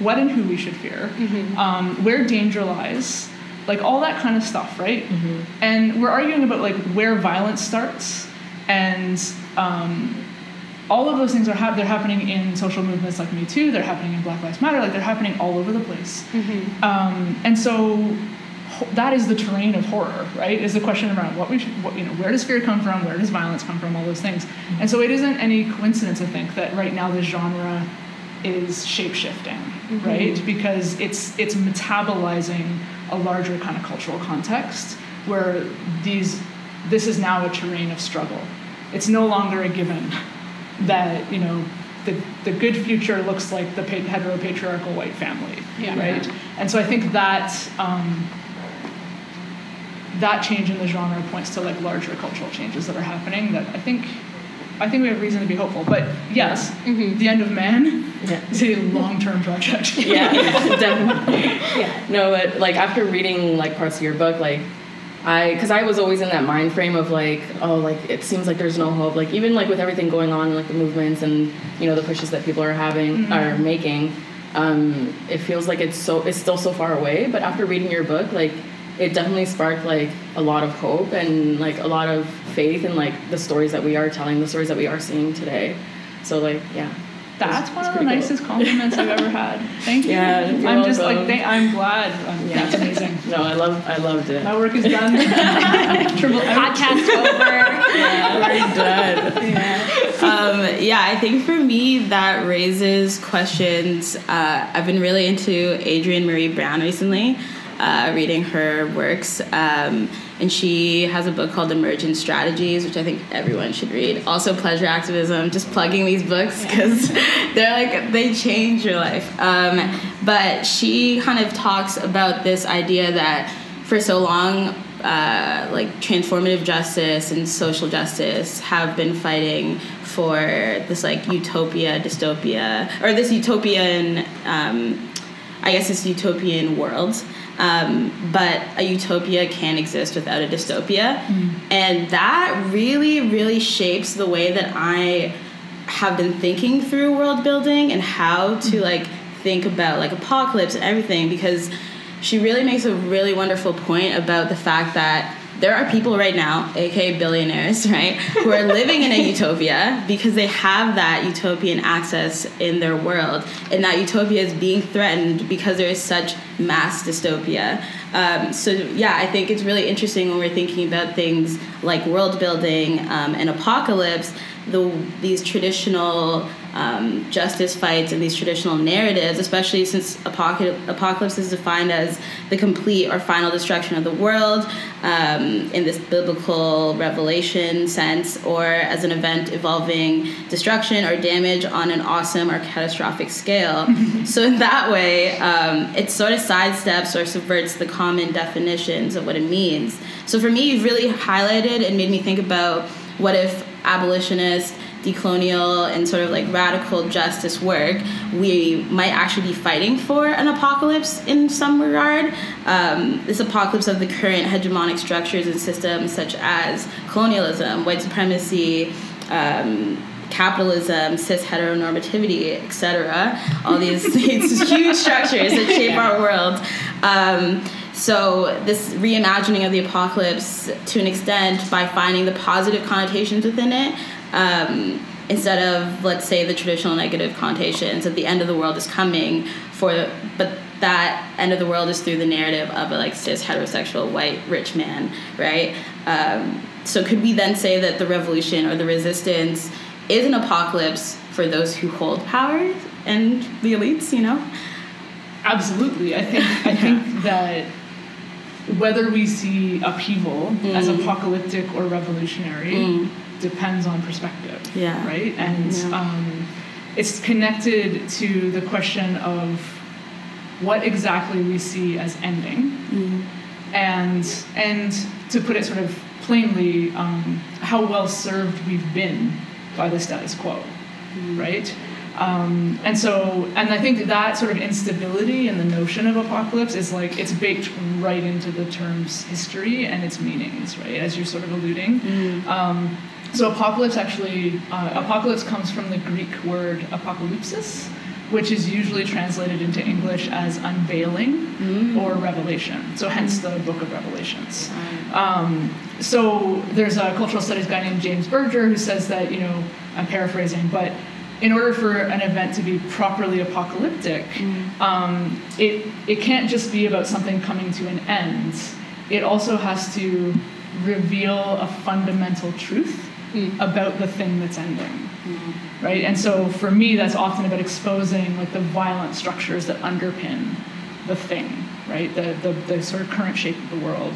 [0.00, 1.08] what and who we should fear,
[1.56, 3.28] um, where danger lies,
[3.68, 5.04] like all that kind of stuff, right?
[5.60, 8.26] And we're arguing about like where violence starts,
[8.66, 9.22] and
[9.56, 10.16] um,
[10.90, 13.70] all of those things are hap- they're happening in social movements like Me Too.
[13.70, 14.80] They're happening in Black Lives Matter.
[14.80, 16.24] Like they're happening all over the place.
[16.82, 17.96] Um, and so
[18.70, 20.60] ho- that is the terrain of horror, right?
[20.60, 23.04] Is the question around what we should, what, you know, where does fear come from?
[23.04, 23.94] Where does violence come from?
[23.94, 24.46] All those things.
[24.80, 27.86] And so it isn't any coincidence, I think, that right now the genre
[28.42, 29.60] is shape shifting,
[30.04, 30.44] right?
[30.44, 32.78] Because it's it's metabolizing
[33.12, 35.64] a larger kind of cultural context where
[36.02, 36.40] these
[36.88, 38.40] this is now a terrain of struggle.
[38.92, 40.10] It's no longer a given
[40.82, 41.64] that you know
[42.06, 42.12] the,
[42.44, 45.98] the good future looks like the pa- heteropatriarchal white family, Yeah.
[45.98, 46.30] right?
[46.58, 48.26] And so I think that um,
[50.20, 53.66] that change in the genre points to like larger cultural changes that are happening that
[53.68, 54.06] I think
[54.80, 55.84] I think we have reason to be hopeful.
[55.84, 58.40] But yes, the end of man Yeah.
[58.50, 59.98] is a long term project.
[59.98, 60.32] yeah,
[60.78, 61.42] definitely.
[61.80, 62.06] Yeah.
[62.08, 64.60] No, but like after reading like parts of your book, like
[65.24, 68.46] I, because I was always in that mind frame of like, oh, like it seems
[68.46, 69.16] like there's no hope.
[69.16, 72.30] Like even like with everything going on, like the movements and you know the pushes
[72.30, 74.14] that people are having are making,
[74.54, 77.26] um, it feels like it's so it's still so far away.
[77.26, 78.52] But after reading your book, like
[78.98, 82.96] it definitely sparked like a lot of hope and like a lot of faith in
[82.96, 85.76] like the stories that we are telling, the stories that we are seeing today.
[86.22, 86.92] So like yeah.
[87.48, 88.20] That's one of the pretty cool.
[88.20, 89.60] nicest compliments I've ever had.
[89.82, 90.10] Thank you.
[90.12, 91.26] Yeah, I'm just like welcome.
[91.26, 92.12] thank, I'm glad.
[92.28, 92.62] Um, Yeah.
[92.64, 93.18] That's amazing.
[93.30, 94.44] No, I love I loved it.
[94.44, 95.12] My work is done.
[96.18, 97.96] Triple Podcast over.
[97.98, 100.22] Yeah, already done.
[100.22, 104.16] um, yeah, I think for me that raises questions.
[104.16, 107.38] Uh, I've been really into Adrienne Maree Brown recently,
[107.78, 109.40] uh, reading her works.
[109.52, 110.08] Um,
[110.40, 114.26] and she has a book called Emergent Strategies, which I think everyone should read.
[114.26, 117.08] Also, Pleasure Activism, just plugging these books because
[117.54, 119.38] they're like, they change your life.
[119.38, 125.88] Um, but she kind of talks about this idea that for so long, uh, like
[126.00, 133.32] transformative justice and social justice have been fighting for this like utopia, dystopia, or this
[133.32, 135.09] utopian, um,
[135.62, 137.22] I guess this utopian world.
[137.58, 141.18] Um, but a utopia can't exist without a dystopia.
[141.18, 141.50] Mm.
[141.70, 145.34] And that really, really shapes the way that I
[145.86, 148.80] have been thinking through world building and how to mm.
[148.80, 149.06] like
[149.42, 151.70] think about like apocalypse and everything because
[152.20, 156.34] she really makes a really wonderful point about the fact that there are people right
[156.34, 161.80] now, aka billionaires, right, who are living in a utopia because they have that utopian
[161.80, 167.06] access in their world, and that utopia is being threatened because there is such mass
[167.06, 167.82] dystopia.
[168.12, 172.40] Um, so yeah, I think it's really interesting when we're thinking about things like world
[172.40, 174.32] building um, and apocalypse.
[174.70, 181.90] The these traditional um, justice fights and these traditional narratives, especially since apocalypse is defined
[181.90, 184.66] as the complete or final destruction of the world
[185.02, 191.90] um, in this biblical revelation sense, or as an event involving destruction or damage on
[191.90, 193.86] an awesome or catastrophic scale.
[194.24, 199.26] so, in that way, um, it sort of sidesteps or subverts the common definitions of
[199.26, 199.98] what it means.
[200.26, 205.90] So, for me, you've really highlighted and made me think about what if abolitionists decolonial
[205.90, 208.00] and sort of like radical justice work,
[208.34, 212.34] we might actually be fighting for an apocalypse in some regard.
[212.66, 218.92] Um, this apocalypse of the current hegemonic structures and systems such as colonialism, white supremacy,
[219.30, 223.38] um, capitalism, cis heteronormativity, etc.
[223.64, 226.60] All these, huge structures that shape our world.
[227.02, 233.44] Um, so this reimagining of the apocalypse, to an extent, by finding the positive connotations
[233.44, 233.98] within it,
[234.32, 238.76] um, instead of let's say the traditional negative connotations that the end of the world
[238.76, 242.98] is coming for but that end of the world is through the narrative of a
[242.98, 245.74] like cis heterosexual white rich man right?
[246.06, 249.70] Um, so could we then say that the revolution or the resistance
[250.08, 252.74] is an apocalypse for those who hold power
[253.06, 254.44] and the elites you know?
[255.44, 256.16] Absolutely.
[256.16, 257.66] I think i think that
[258.78, 260.74] whether we see upheaval mm.
[260.74, 263.08] as apocalyptic or revolutionary mm
[263.40, 264.60] depends on perspective.
[264.74, 265.06] Yeah.
[265.06, 265.34] Right?
[265.38, 266.00] And yeah.
[266.00, 266.46] Um,
[266.96, 269.60] it's connected to the question of
[270.60, 272.70] what exactly we see as ending.
[272.90, 273.24] Mm.
[273.72, 274.92] And, and
[275.30, 279.32] to put it sort of plainly, um, how well served we've been
[279.76, 280.62] by the status quo.
[281.14, 281.38] Mm.
[281.38, 281.74] Right?
[282.18, 286.74] Um, and so, and I think that sort of instability and the notion of apocalypse
[286.74, 290.96] is like it's baked right into the term's history and its meanings, right?
[290.96, 292.00] As you're sort of alluding.
[292.00, 292.46] Mm.
[292.46, 292.98] Um,
[293.32, 297.88] so apocalypse actually, uh, apocalypse comes from the Greek word apocalypsis,
[298.30, 302.00] which is usually translated into English as unveiling mm.
[302.00, 302.96] or revelation.
[302.96, 304.70] So hence the book of Revelations.
[305.12, 309.64] Um, so there's a cultural studies guy named James Berger who says that, you know,
[309.96, 310.92] I'm paraphrasing, but
[311.40, 314.80] in order for an event to be properly apocalyptic, mm.
[314.80, 318.54] um, it, it can't just be about something coming to an end.
[319.08, 320.34] It also has to
[320.84, 323.54] reveal a fundamental truth mm.
[323.56, 325.08] about the thing that's ending.
[325.24, 325.82] Mm.
[325.82, 326.04] Right?
[326.04, 330.56] And so for me, that's often about exposing like the violent structures that underpin
[331.06, 332.14] the thing, right?
[332.14, 334.14] The, the, the sort of current shape of the world.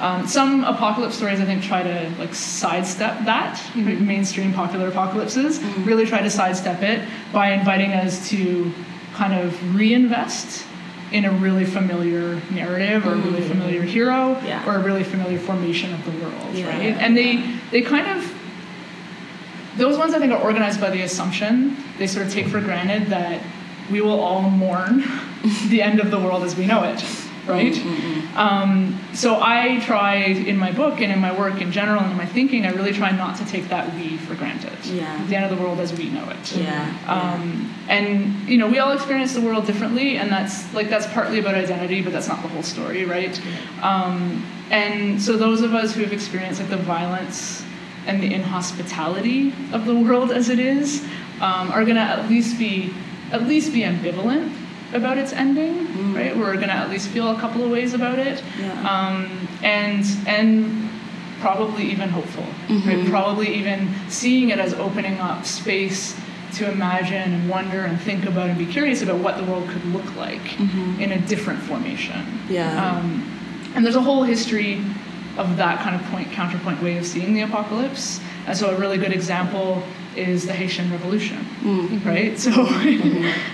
[0.00, 3.56] Um, some apocalypse stories, I think, try to like sidestep that.
[3.56, 4.04] Mm-hmm.
[4.04, 5.84] Mainstream popular apocalypses mm-hmm.
[5.84, 8.72] really try to sidestep it by inviting us to
[9.14, 10.66] kind of reinvest
[11.12, 13.48] in a really familiar narrative or a really mm.
[13.48, 14.66] familiar hero yeah.
[14.66, 16.66] or a really familiar formation of the world, yeah.
[16.68, 16.96] right?
[16.96, 18.41] And they they kind of
[19.76, 23.06] those ones I think are organized by the assumption they sort of take for granted
[23.06, 23.42] that
[23.90, 25.04] we will all mourn
[25.68, 27.04] the end of the world as we know it,
[27.46, 27.72] right?
[27.72, 28.36] Mm-hmm.
[28.36, 32.16] Um, so I try in my book and in my work in general and in
[32.16, 34.72] my thinking, I really try not to take that we for granted.
[34.84, 35.26] Yeah.
[35.26, 36.56] The end of the world as we know it.
[36.56, 36.82] Yeah.
[37.06, 37.96] Um, yeah.
[37.96, 41.54] And you know, we all experience the world differently, and that's like that's partly about
[41.54, 43.40] identity, but that's not the whole story, right?
[43.82, 47.64] Um, and so those of us who have experienced like the violence
[48.06, 51.04] and the inhospitality of the world as it is
[51.40, 52.92] um, are going to at least be
[53.30, 54.54] at least be ambivalent
[54.92, 56.14] about its ending, mm.
[56.14, 56.36] right?
[56.36, 58.72] We're going to at least feel a couple of ways about it, yeah.
[58.82, 60.90] um, and and
[61.40, 62.88] probably even hopeful, mm-hmm.
[62.88, 63.08] right?
[63.08, 66.16] Probably even seeing it as opening up space
[66.54, 69.84] to imagine and wonder and think about and be curious about what the world could
[69.86, 72.40] look like in a different formation.
[72.48, 72.90] Yeah.
[72.90, 73.28] Um,
[73.74, 74.84] and there's a whole history
[75.38, 78.20] of that kind of point counterpoint way of seeing the apocalypse.
[78.46, 79.82] And so a really good example
[80.16, 81.46] is the Haitian Revolution,
[82.04, 82.38] right?
[82.38, 82.50] So,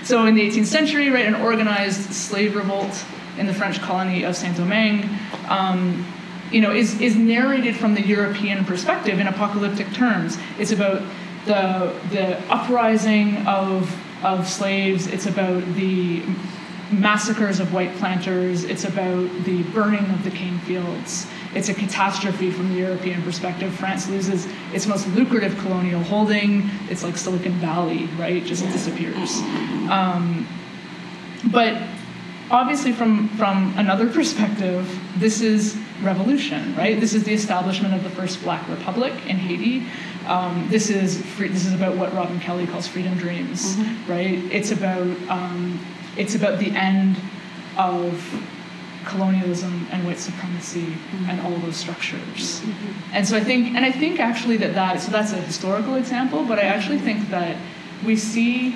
[0.03, 3.05] so in the 18th century, right, an organized slave revolt
[3.37, 5.09] in the French colony of Saint Domingue,
[5.47, 6.05] um,
[6.51, 10.37] you know, is is narrated from the European perspective in apocalyptic terms.
[10.57, 11.01] It's about
[11.45, 15.07] the the uprising of of slaves.
[15.07, 16.23] It's about the
[16.91, 18.63] massacres of white planters.
[18.63, 21.27] It's about the burning of the cane fields.
[21.55, 23.73] It's a catastrophe from the European perspective.
[23.73, 26.69] France loses its most lucrative colonial holding.
[26.89, 28.43] It's like Silicon Valley, right?
[28.43, 29.39] Just disappears.
[29.89, 30.47] Um,
[31.51, 31.81] but
[32.51, 36.99] obviously, from from another perspective, this is revolution, right?
[36.99, 39.85] This is the establishment of the first Black Republic in Haiti.
[40.27, 43.75] Um, this is free, this is about what Robin Kelley calls freedom dreams,
[44.07, 44.37] right?
[44.51, 45.83] It's about um,
[46.15, 47.17] it's about the end
[47.77, 48.13] of
[49.05, 50.85] colonialism and white supremacy
[51.27, 51.45] and mm-hmm.
[51.45, 52.61] all those structures.
[52.61, 53.15] Mm-hmm.
[53.15, 56.43] And so I think, and I think actually that that so that's a historical example,
[56.43, 57.05] but I actually mm-hmm.
[57.05, 57.57] think that
[58.05, 58.75] we see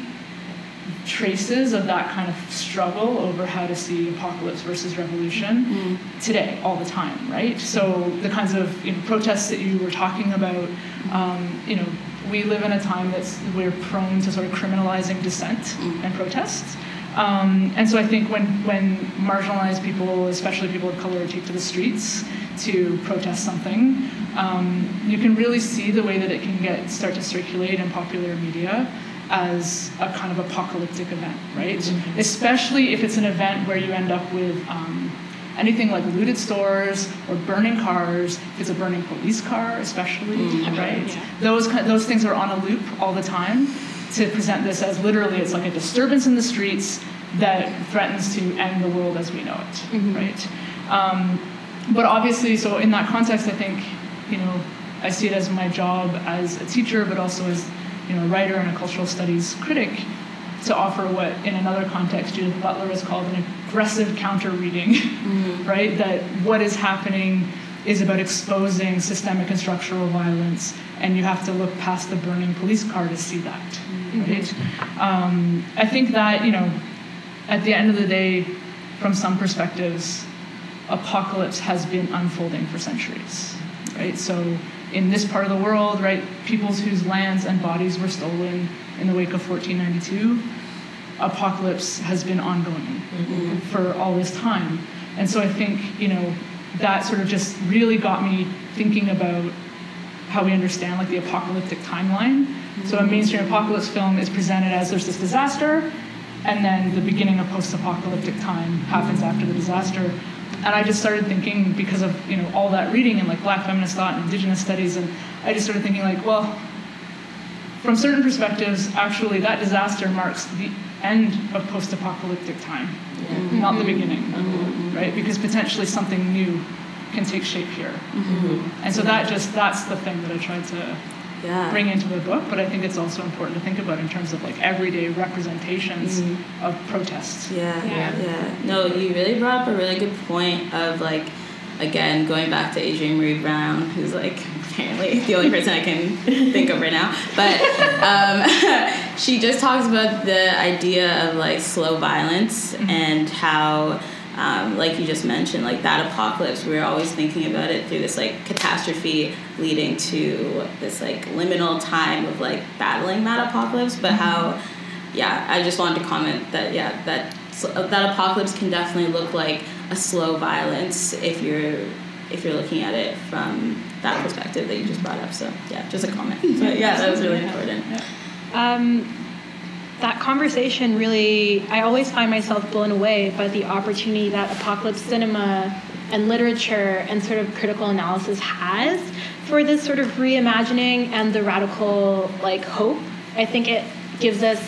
[1.06, 6.78] traces of that kind of struggle over how to see apocalypse versus revolution today, all
[6.78, 7.60] the time, right?
[7.60, 10.70] So the kinds of you know, protests that you were talking about,
[11.12, 11.86] um, you know,
[12.32, 16.78] we live in a time that's we're prone to sort of criminalizing dissent and protests.
[17.16, 21.54] Um, and so I think when, when marginalized people, especially people of color, take to
[21.54, 22.24] the streets
[22.64, 27.14] to protest something, um, you can really see the way that it can get start
[27.16, 28.92] to circulate in popular media
[29.30, 31.78] as a kind of apocalyptic event, right?
[32.18, 35.12] Especially if it's an event where you end up with um,
[35.58, 38.38] anything like looted stores or burning cars.
[38.38, 41.18] If it's a burning police car, especially, right?
[41.42, 43.68] Those those things are on a loop all the time
[44.16, 47.04] to present this as literally it's like a disturbance in the streets
[47.38, 50.48] that threatens to end the world as we know it, right?
[50.90, 51.40] Um,
[51.94, 53.84] but obviously, so in that context, I think,
[54.30, 54.62] you know,
[55.02, 57.70] I see it as my job as a teacher, but also as,
[58.08, 59.90] you know, a writer and a cultural studies critic
[60.66, 64.94] to offer what, in another context, Judith Butler has called an aggressive counter reading,
[65.66, 65.98] right?
[65.98, 67.48] That what is happening
[67.86, 72.54] is about exposing systemic and structural violence, and you have to look past the burning
[72.56, 73.80] police car to see that,
[74.28, 74.54] right?
[75.00, 76.72] Um, I think that, you know,
[77.48, 78.46] at the end of the day,
[79.00, 80.26] from some perspectives,
[80.90, 83.56] apocalypse has been unfolding for centuries,
[83.98, 84.18] right?
[84.18, 84.58] So
[84.94, 88.70] in this part of the world, right, peoples whose lands and bodies were stolen
[89.00, 90.42] in the wake of 1492,
[91.20, 93.02] apocalypse has been ongoing
[93.72, 94.80] for all this time.
[95.18, 96.34] And so I think, you know,
[96.80, 99.52] that sort of just really got me thinking about
[100.30, 102.48] how we understand like the apocalyptic timeline.
[102.86, 105.92] So a mainstream apocalypse film is presented as there's this disaster,
[106.46, 110.12] and then the beginning of post-apocalyptic time happens after the disaster.
[110.58, 113.66] And I just started thinking because of you know all that reading and like Black
[113.66, 115.08] feminist thought and Indigenous studies, and
[115.44, 116.60] I just started thinking like, well,
[117.82, 120.72] from certain perspectives, actually that disaster marks the
[121.04, 122.88] end of post-apocalyptic time,
[123.60, 123.88] not the mm-hmm.
[123.88, 124.73] beginning, mm-hmm.
[124.94, 125.14] Right?
[125.14, 126.62] Because potentially something new
[127.14, 127.94] can take shape here.
[128.12, 128.84] Mm-hmm.
[128.84, 130.98] And so that just that's the thing that I tried to
[131.44, 131.70] Yeah.
[131.72, 134.34] bring into the book, but I think it's also important to think about in terms
[134.34, 136.66] of like everyday representations mm-hmm.
[136.66, 137.52] of protests.
[137.52, 138.18] Yeah, Yeah.
[138.18, 141.26] yeah, No, you really brought up a really good point of like,
[141.80, 144.40] again, going back to Adrienne Maree Brown, who's like
[144.72, 146.16] apparently the only person I can
[146.52, 147.14] think of right now.
[147.36, 147.60] But
[148.02, 152.90] um, she just talks about the idea of like slow violence mm-hmm.
[152.90, 154.00] and how.
[154.36, 158.00] Um, like you just mentioned, like that apocalypse, we are always thinking about it through
[158.00, 164.14] this like catastrophe leading to this like liminal time of like battling that apocalypse, but
[164.14, 164.60] how
[165.14, 167.36] yeah, I just wanted to comment that yeah, that
[167.90, 171.86] that apocalypse can definitely look like a slow violence if you're
[172.32, 175.32] if you're looking at it from that perspective that you just brought up.
[175.32, 176.42] So yeah, just a comment.
[176.42, 177.86] But yeah, that was really important.
[178.54, 179.23] Um,
[180.04, 185.82] that conversation really, I always find myself blown away by the opportunity that apocalypse cinema
[186.12, 189.00] and literature and sort of critical analysis has
[189.46, 193.00] for this sort of reimagining and the radical like hope.
[193.38, 193.86] I think it
[194.20, 194.62] gives us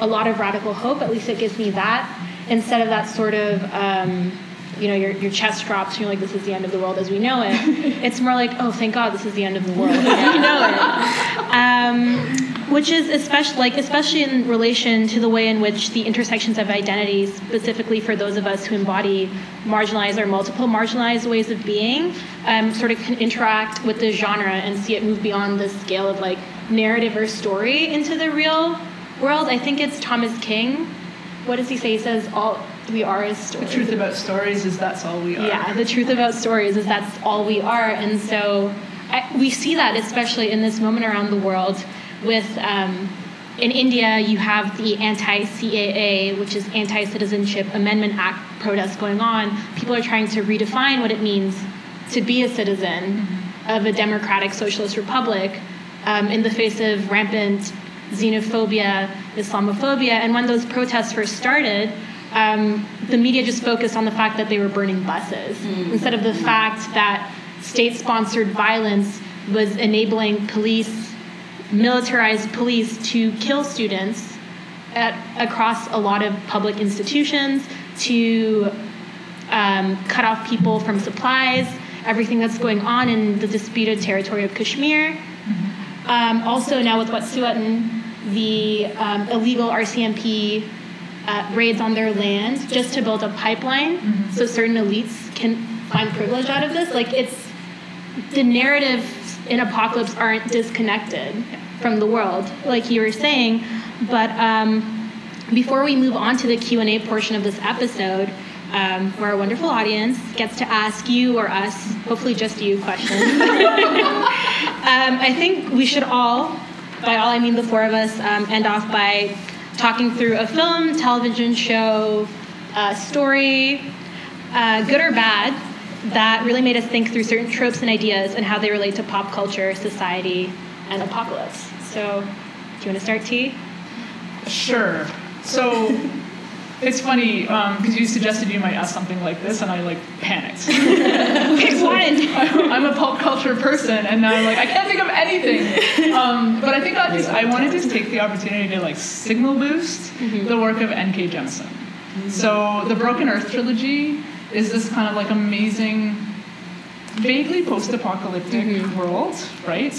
[0.00, 1.02] a lot of radical hope.
[1.02, 2.10] At least it gives me that
[2.48, 3.62] instead of that sort of.
[3.74, 4.32] Um,
[4.80, 6.78] you know, your, your chest drops and you're like, this is the end of the
[6.78, 7.50] world as we know it.
[8.00, 10.04] It's more like, oh, thank God this is the end of the world as
[10.34, 11.54] we know it.
[11.54, 16.56] Um, which is especially like especially in relation to the way in which the intersections
[16.56, 19.28] of identities specifically for those of us who embody
[19.64, 22.14] marginalized or multiple marginalized ways of being
[22.46, 26.06] um, sort of can interact with the genre and see it move beyond the scale
[26.06, 26.38] of like
[26.70, 28.78] narrative or story into the real
[29.20, 29.48] world.
[29.48, 30.86] I think it's Thomas King.
[31.46, 31.92] What does he say?
[31.92, 33.68] He says all we are is stories.
[33.68, 35.46] The truth about stories is that's all we are.
[35.46, 38.74] Yeah, the truth about stories is that's all we are, and so
[39.10, 41.82] I, we see that especially in this moment around the world.
[42.24, 43.08] With um,
[43.58, 49.56] in India, you have the anti-CAA, which is Anti-Citizenship Amendment Act protests going on.
[49.74, 51.58] People are trying to redefine what it means
[52.12, 53.26] to be a citizen
[53.68, 55.60] of a democratic socialist republic
[56.04, 57.72] um, in the face of rampant
[58.12, 61.92] xenophobia, Islamophobia, and when those protests first started
[62.32, 66.22] um, the media just focused on the fact that they were burning buses instead of
[66.22, 69.20] the fact that state sponsored violence
[69.52, 71.12] was enabling police,
[71.72, 74.36] militarized police, to kill students
[74.94, 77.64] at, across a lot of public institutions,
[77.98, 78.70] to
[79.50, 81.66] um, cut off people from supplies,
[82.04, 85.16] everything that's going on in the disputed territory of Kashmir.
[86.06, 88.02] Um, also, now with Wet'suwet'en,
[88.32, 90.68] the um, illegal RCMP
[91.26, 95.56] uh, raids on their land just to build a pipeline so certain elites can
[95.88, 96.94] find privilege out of this.
[96.94, 97.48] Like, it's
[98.32, 99.04] the narrative
[99.48, 101.44] in Apocalypse aren't disconnected
[101.80, 103.64] from the world, like you were saying.
[104.10, 105.12] But um,
[105.52, 108.32] before we move on to the Q&A portion of this episode,
[108.72, 113.20] um, where our wonderful audience gets to ask you or us, hopefully just you, questions.
[114.80, 116.58] Um, I think we should all,
[117.02, 119.36] by all I mean the four of us, um, end off by
[119.76, 122.26] talking through a film, television show,
[122.74, 123.80] uh, story,
[124.52, 125.54] uh, good or bad,
[126.12, 129.02] that really made us think through certain tropes and ideas and how they relate to
[129.02, 130.52] pop culture, society,
[130.88, 131.70] and apocalypse.
[131.92, 133.54] So, do you want to start, T?
[134.46, 135.06] Sure.
[135.42, 135.88] So
[136.82, 139.98] it's funny um, because you suggested you might ask something like this, and I like
[140.20, 140.66] panicked.
[140.66, 142.70] Pick one.
[142.72, 146.14] I'm a pop culture person, and now I'm like I can't think of anything.
[146.14, 149.54] Um, but I think I just I wanted to take the opportunity to like signal
[149.54, 150.46] boost mm-hmm.
[150.46, 151.28] the work of N.K.
[151.28, 151.68] Jemisin.
[152.28, 154.22] So the Broken Earth trilogy
[154.52, 156.16] is this kind of like amazing,
[157.16, 158.98] vaguely post-apocalyptic mm-hmm.
[158.98, 159.94] world, right?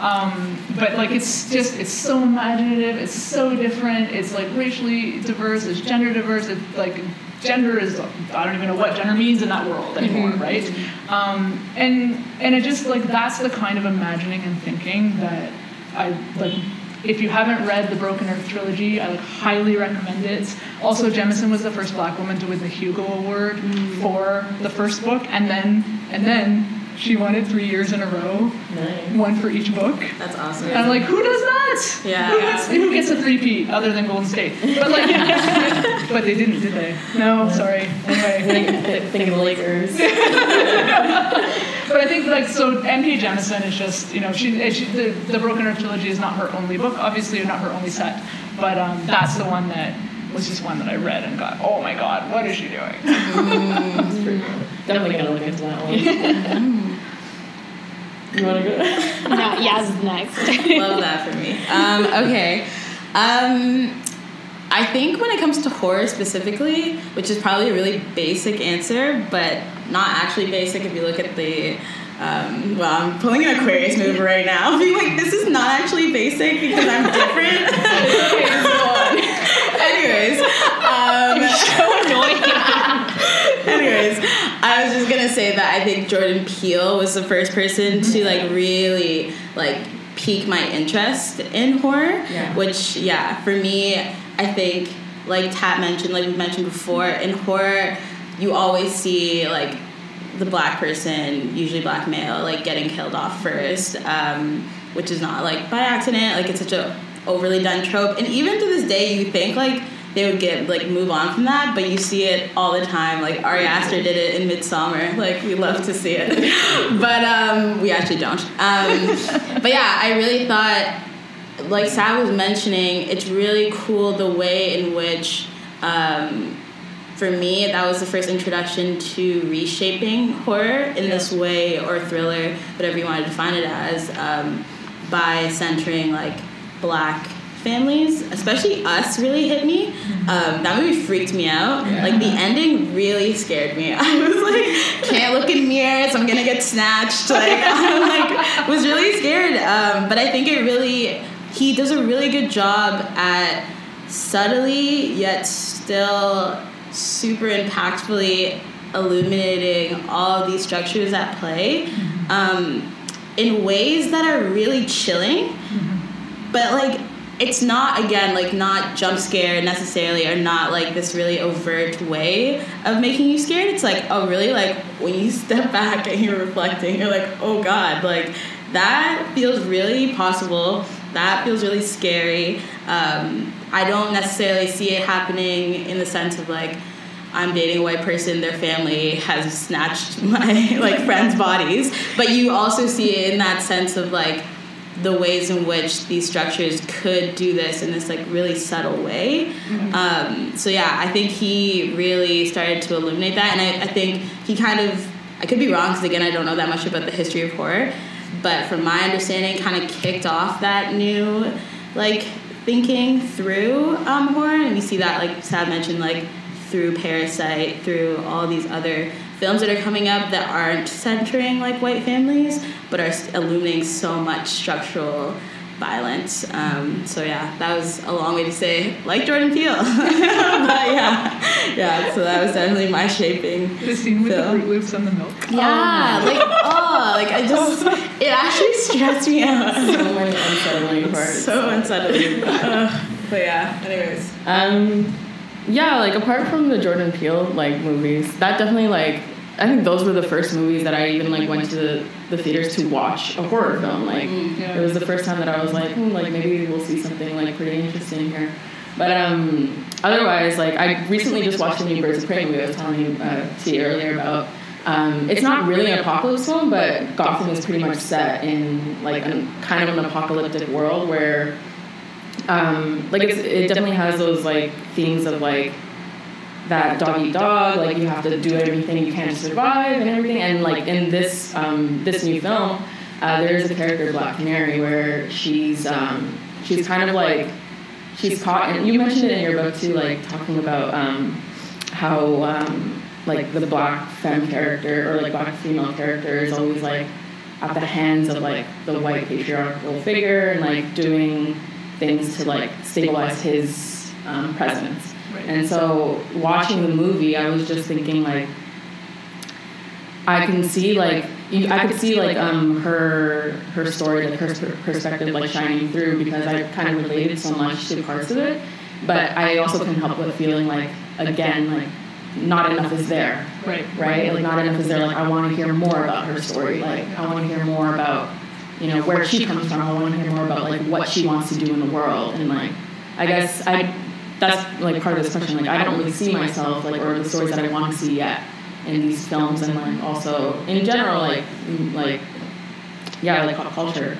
[0.00, 5.64] Um, but like it's just it's so imaginative, it's so different, it's like racially diverse,
[5.64, 7.00] it's gender diverse, it's like
[7.40, 7.98] gender is
[8.34, 10.68] I don't even know what gender means in that world anymore, right?
[11.08, 15.52] Um, and and it just like that's the kind of imagining and thinking that
[15.94, 16.54] I like.
[17.04, 20.56] If you haven't read the Broken Earth trilogy, I like highly recommend it.
[20.82, 23.60] Also, Jemisin was the first Black woman to win the Hugo Award
[24.00, 28.06] for the first book, and then and then she won it three years in a
[28.06, 28.48] row,
[29.14, 29.98] one for each book.
[30.18, 30.68] That's awesome.
[30.68, 32.02] And I'm like, who does that?
[32.04, 32.30] Yeah.
[32.30, 34.54] Who gets, who gets a three-peat other than Golden State?
[34.60, 35.06] But like,
[36.08, 36.96] but they didn't, did they?
[37.18, 37.82] No, sorry.
[38.06, 39.08] Anyway.
[39.10, 39.96] Think of the Lakers.
[41.88, 43.18] But I think like so N.K.
[43.18, 46.52] Jemisin is just you know she, she the, the Broken Earth trilogy is not her
[46.56, 48.22] only book obviously not her only set
[48.60, 49.96] but um, that's the one that
[50.34, 52.92] was just one that I read and got oh my god what is she doing
[54.86, 56.85] Definitely gonna look into that one.
[58.36, 58.76] You wanna go?
[59.28, 60.36] No, Yaz is next.
[60.68, 61.66] Love that for me.
[61.66, 62.62] Um, okay.
[63.14, 64.02] Um,
[64.70, 69.26] I think when it comes to horror specifically, which is probably a really basic answer,
[69.30, 71.78] but not actually basic if you look at the.
[72.18, 76.12] Um, well, I'm pulling an Aquarius move right now, being like, this is not actually
[76.12, 77.66] basic because I'm different.
[79.80, 82.42] Anyways, um, so annoying.
[83.66, 84.18] Anyways,
[84.62, 88.24] I was just gonna say that I think Jordan Peele was the first person to
[88.24, 89.78] like really like
[90.16, 92.24] pique my interest in horror.
[92.30, 92.54] Yeah.
[92.54, 93.98] Which yeah, for me,
[94.38, 94.92] I think
[95.26, 97.96] like Tat mentioned, like we mentioned before, in horror,
[98.38, 99.76] you always see like
[100.38, 105.42] the black person, usually black male, like getting killed off first, um, which is not
[105.42, 106.36] like by accident.
[106.36, 109.82] Like it's such a overly done trope, and even to this day, you think like
[110.16, 113.20] they would get like move on from that, but you see it all the time.
[113.20, 115.14] Like Ari Aster did it in Midsommar.
[115.26, 116.30] Like we love to see it,
[117.00, 118.40] but um, we actually don't.
[118.40, 121.02] Um, but yeah, I really thought,
[121.68, 125.48] like Sav was mentioning, it's really cool the way in which.
[125.82, 126.56] Um,
[127.16, 132.54] for me, that was the first introduction to reshaping horror in this way, or thriller,
[132.76, 134.62] whatever you want to define it as, um,
[135.10, 136.36] by centering like
[136.80, 137.26] black
[137.66, 139.88] families, especially us, really hit me.
[140.28, 141.84] Um, that movie freaked me out.
[141.84, 143.92] Like the ending really scared me.
[143.98, 146.14] I was like, can't look in mirrors.
[146.14, 147.28] I'm gonna get snatched.
[147.28, 149.56] Like I like was really scared.
[149.56, 153.68] Um, but I think it really he does a really good job at
[154.06, 156.62] subtly yet still
[156.92, 158.60] super impactfully
[158.94, 161.86] illuminating all these structures at play
[162.30, 162.94] um,
[163.36, 165.52] in ways that are really chilling
[166.52, 167.00] but like
[167.38, 172.60] it's not again like not jump scare necessarily or not like this really overt way
[172.84, 173.72] of making you scared.
[173.72, 177.62] It's like oh really like when you step back and you're reflecting you're like oh
[177.62, 178.34] god like
[178.72, 180.84] that feels really possible.
[181.12, 182.60] That feels really scary.
[182.86, 186.78] Um, i don't necessarily see it happening in the sense of like
[187.32, 191.94] I'm dating a white person, their family has snatched my like friends' bodies.
[192.16, 194.42] But you also see it in that sense of like
[195.02, 199.52] the ways in which these structures could do this in this like really subtle way.
[199.68, 199.94] Mm-hmm.
[199.94, 204.22] Um, so yeah, I think he really started to illuminate that, and I, I think
[204.46, 205.06] he kind of
[205.40, 207.52] I could be wrong because again I don't know that much about the history of
[207.52, 207.92] horror,
[208.42, 211.52] but from my understanding, kind of kicked off that new
[211.94, 212.22] like
[212.64, 216.26] thinking through um, horror, and we see that like Sav mentioned like
[216.68, 221.80] through Parasite, through all these other films that are coming up that aren't centering like
[221.82, 225.34] white families, but are illuminating so much structural
[225.78, 226.50] violence.
[226.54, 229.76] Um, so yeah, that was a long way to say like Jordan Peele.
[229.76, 232.14] but yeah, yeah.
[232.14, 233.76] So that was definitely my shaping.
[233.78, 234.52] The scene with film.
[234.54, 235.50] the Fruit Loops and the milk.
[235.50, 237.86] Yeah, oh like oh, like I just
[238.20, 239.74] it actually stressed me out.
[239.96, 241.44] So many unsettling parts.
[241.44, 242.42] So unsettling.
[242.44, 243.82] uh, but yeah.
[243.84, 244.32] Anyways.
[244.46, 245.25] Um
[245.68, 249.20] yeah, like apart from the Jordan Peele like movies, that definitely like
[249.58, 252.36] I think those were the first movies that I even like went to the, the
[252.36, 254.04] theaters to watch a horror film.
[254.04, 256.84] Like mm, it was the first time that I was like, hmm, like maybe we'll
[256.84, 258.52] see something like pretty interesting here.
[258.98, 262.66] But um, otherwise, like I recently just watched the new Birds of Prey movie I
[262.66, 264.48] was telling you uh, to you earlier about.
[264.84, 269.26] Um, it's not really an apocalypse film, but Gotham is pretty much set in like
[269.26, 271.58] a, kind of an apocalyptic world where
[272.48, 275.72] um, like it definitely has those like themes of like
[276.68, 280.10] that dog eat dog, like you have to do everything you can to survive and
[280.10, 280.42] everything.
[280.42, 282.82] And like in this um, this new film,
[283.20, 287.48] uh, there's a character Black Canary where she's um, she's kind of like
[288.16, 288.70] she's caught.
[288.70, 291.32] And you mentioned it in your book too, like talking about um,
[291.92, 297.06] how um, like the black femme character or like black female character is always like
[297.60, 301.56] at the hands of like the white patriarchal figure and like doing
[301.98, 305.14] things to like stabilize his um, presence.
[305.34, 305.46] Right.
[305.46, 308.48] And so watching the movie, I was just thinking like,
[310.26, 314.54] I can see like you, I could see like um her her story like her
[314.82, 318.60] perspective like shining through because I kind of related so much to parts of it,
[319.06, 321.88] but I also can help with feeling like again like
[322.36, 323.46] not enough is there.
[323.64, 323.86] Right.
[323.96, 324.32] Right.
[324.32, 325.06] Like not enough is there.
[325.06, 326.80] Like I want to hear more about her story.
[326.80, 328.28] Like I want to hear more about
[328.80, 329.80] you know where she comes from.
[329.80, 332.34] I want to hear more about like what she wants to do in the world,
[332.34, 332.72] and like
[333.16, 333.94] I guess I
[334.38, 335.56] that's like part of this question.
[335.56, 338.16] Like I don't really see myself like or the stories that I want to see
[338.16, 338.42] yet
[338.86, 341.44] in these films, and like also in general like
[341.92, 342.20] like
[343.22, 344.16] yeah like pop culture,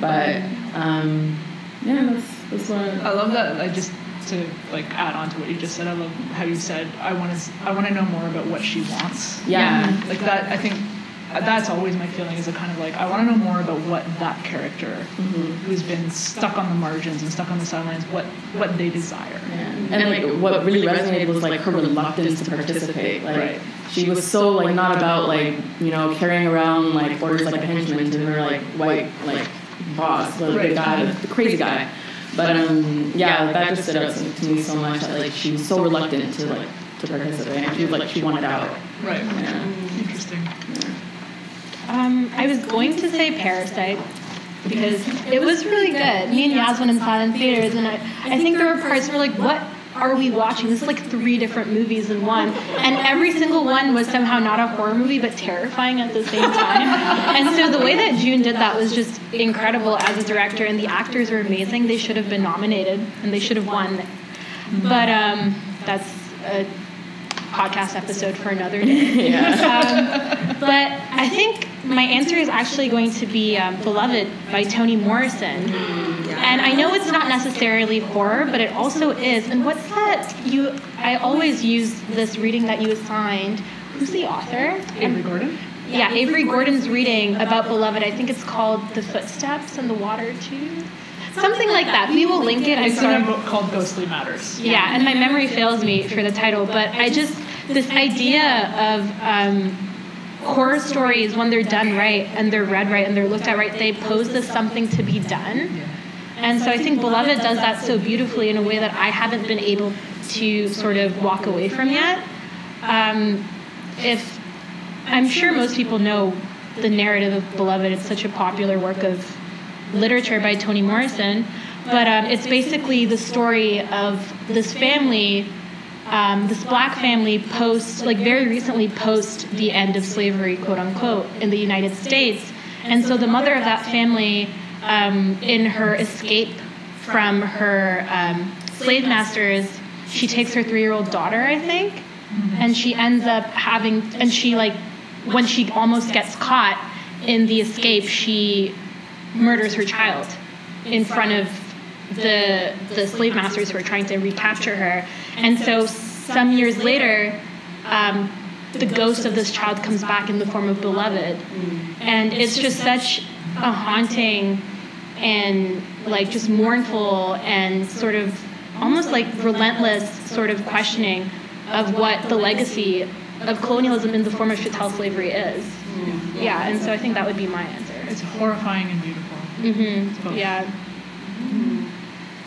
[0.00, 0.42] but
[0.74, 1.38] um,
[1.84, 3.60] yeah that's that's what I love that.
[3.60, 3.92] I just
[4.28, 5.86] to like add on to what you just said.
[5.86, 8.62] I love how you said I want to I want to know more about what
[8.62, 9.44] she wants.
[9.46, 10.44] Yeah, like that.
[10.50, 10.74] I think
[11.32, 13.80] that's always my feeling is a kind of like I want to know more about
[13.86, 15.52] what that character mm-hmm.
[15.64, 18.24] who's been stuck on the margins and stuck on the sidelines what
[18.56, 19.58] what they desire yeah.
[19.58, 23.60] and, and, like, like what really resonated was like her reluctance to participate like right.
[23.90, 27.66] she was so like not about like you know carrying around like orders like a
[27.66, 29.48] henchman to her like white like
[29.96, 30.70] boss the, right.
[30.70, 31.88] the guy the crazy guy
[32.36, 35.52] but um yeah like, that just stood out to me so much that like she
[35.52, 36.68] was so reluctant to like
[36.98, 38.68] to participate and she was like she wanted out
[39.02, 39.64] right yeah.
[39.98, 40.40] interesting
[42.40, 43.98] I was going to say Parasite
[44.66, 46.30] because it was really good.
[46.30, 48.80] Me and Yas went and saw it in theaters, and I, I think there were
[48.80, 49.62] parts where like, what
[49.94, 50.70] are we watching?
[50.70, 54.58] This is like three different movies in one, and every single one was somehow not
[54.58, 56.80] a horror movie but terrifying at the same time.
[57.36, 60.78] and so the way that Joon did that was just incredible as a director, and
[60.78, 61.88] the actors were amazing.
[61.88, 64.02] They should have been nominated and they should have won,
[64.82, 66.08] but um, that's
[66.46, 66.66] a
[67.50, 69.34] podcast episode for another day.
[69.34, 74.96] um, but I think my answer is actually going to be um, Beloved by Toni
[74.96, 75.72] Morrison.
[75.72, 79.48] And I know it's not necessarily horror, but it also is.
[79.48, 80.34] And what's that?
[80.44, 83.60] You, I always use this reading that you assigned.
[83.94, 84.80] Who's the author?
[84.98, 85.58] Avery Gordon.
[85.88, 88.02] Yeah, Avery Gordon's reading about Beloved.
[88.02, 90.84] I think it's called The Footsteps and the Water Too
[91.34, 92.10] something like that.
[92.10, 92.78] We will link it.
[92.80, 94.60] It's a book called Ghostly Matters.
[94.60, 97.36] Yeah, and my memory fails me for the title, but I just
[97.68, 99.89] this idea of um,
[100.42, 103.72] horror stories when they're done right and they're read right and they're looked at right,
[103.78, 105.82] they pose as something to be done.
[106.36, 109.46] And so I think Beloved does that so beautifully in a way that I haven't
[109.46, 109.92] been able
[110.30, 112.26] to sort of walk away from yet.
[112.82, 113.46] Um,
[113.98, 114.40] if
[115.06, 116.34] I'm sure most people know
[116.80, 119.36] the narrative of Beloved, it's such a popular work of
[119.92, 121.44] literature by Toni Morrison.
[121.84, 125.46] but um, it's basically the story of this family,
[126.10, 131.26] um, this black family post, like very recently post the end of slavery, quote unquote,
[131.40, 132.52] in the United States.
[132.84, 134.48] And so the mother of that family,
[134.82, 136.54] um, in her escape
[137.02, 139.70] from her um, slave masters,
[140.08, 142.02] she takes her three-year-old daughter, I think,
[142.58, 144.74] and she ends up having, and she like,
[145.26, 146.82] when she almost gets caught
[147.26, 148.74] in the escape, she
[149.34, 150.26] murders her child
[150.86, 151.69] in front of
[152.14, 155.06] the the slave masters who are trying to recapture her.
[155.36, 157.38] And so some years later,
[157.86, 158.30] um,
[158.72, 161.36] the ghost of this child comes back in the form of beloved,
[162.00, 163.20] and it's just such
[163.56, 164.60] a haunting
[165.16, 168.38] and like just mournful and sort of
[168.80, 171.28] almost like relentless sort of questioning
[171.72, 173.02] of what the legacy
[173.42, 175.64] of colonialism in the form of chattel slavery is.
[176.36, 177.94] Yeah, and so I think that would be my answer.
[178.08, 179.36] It's horrifying and beautiful.
[179.58, 180.34] Mm-hmm.
[180.36, 180.70] Yeah.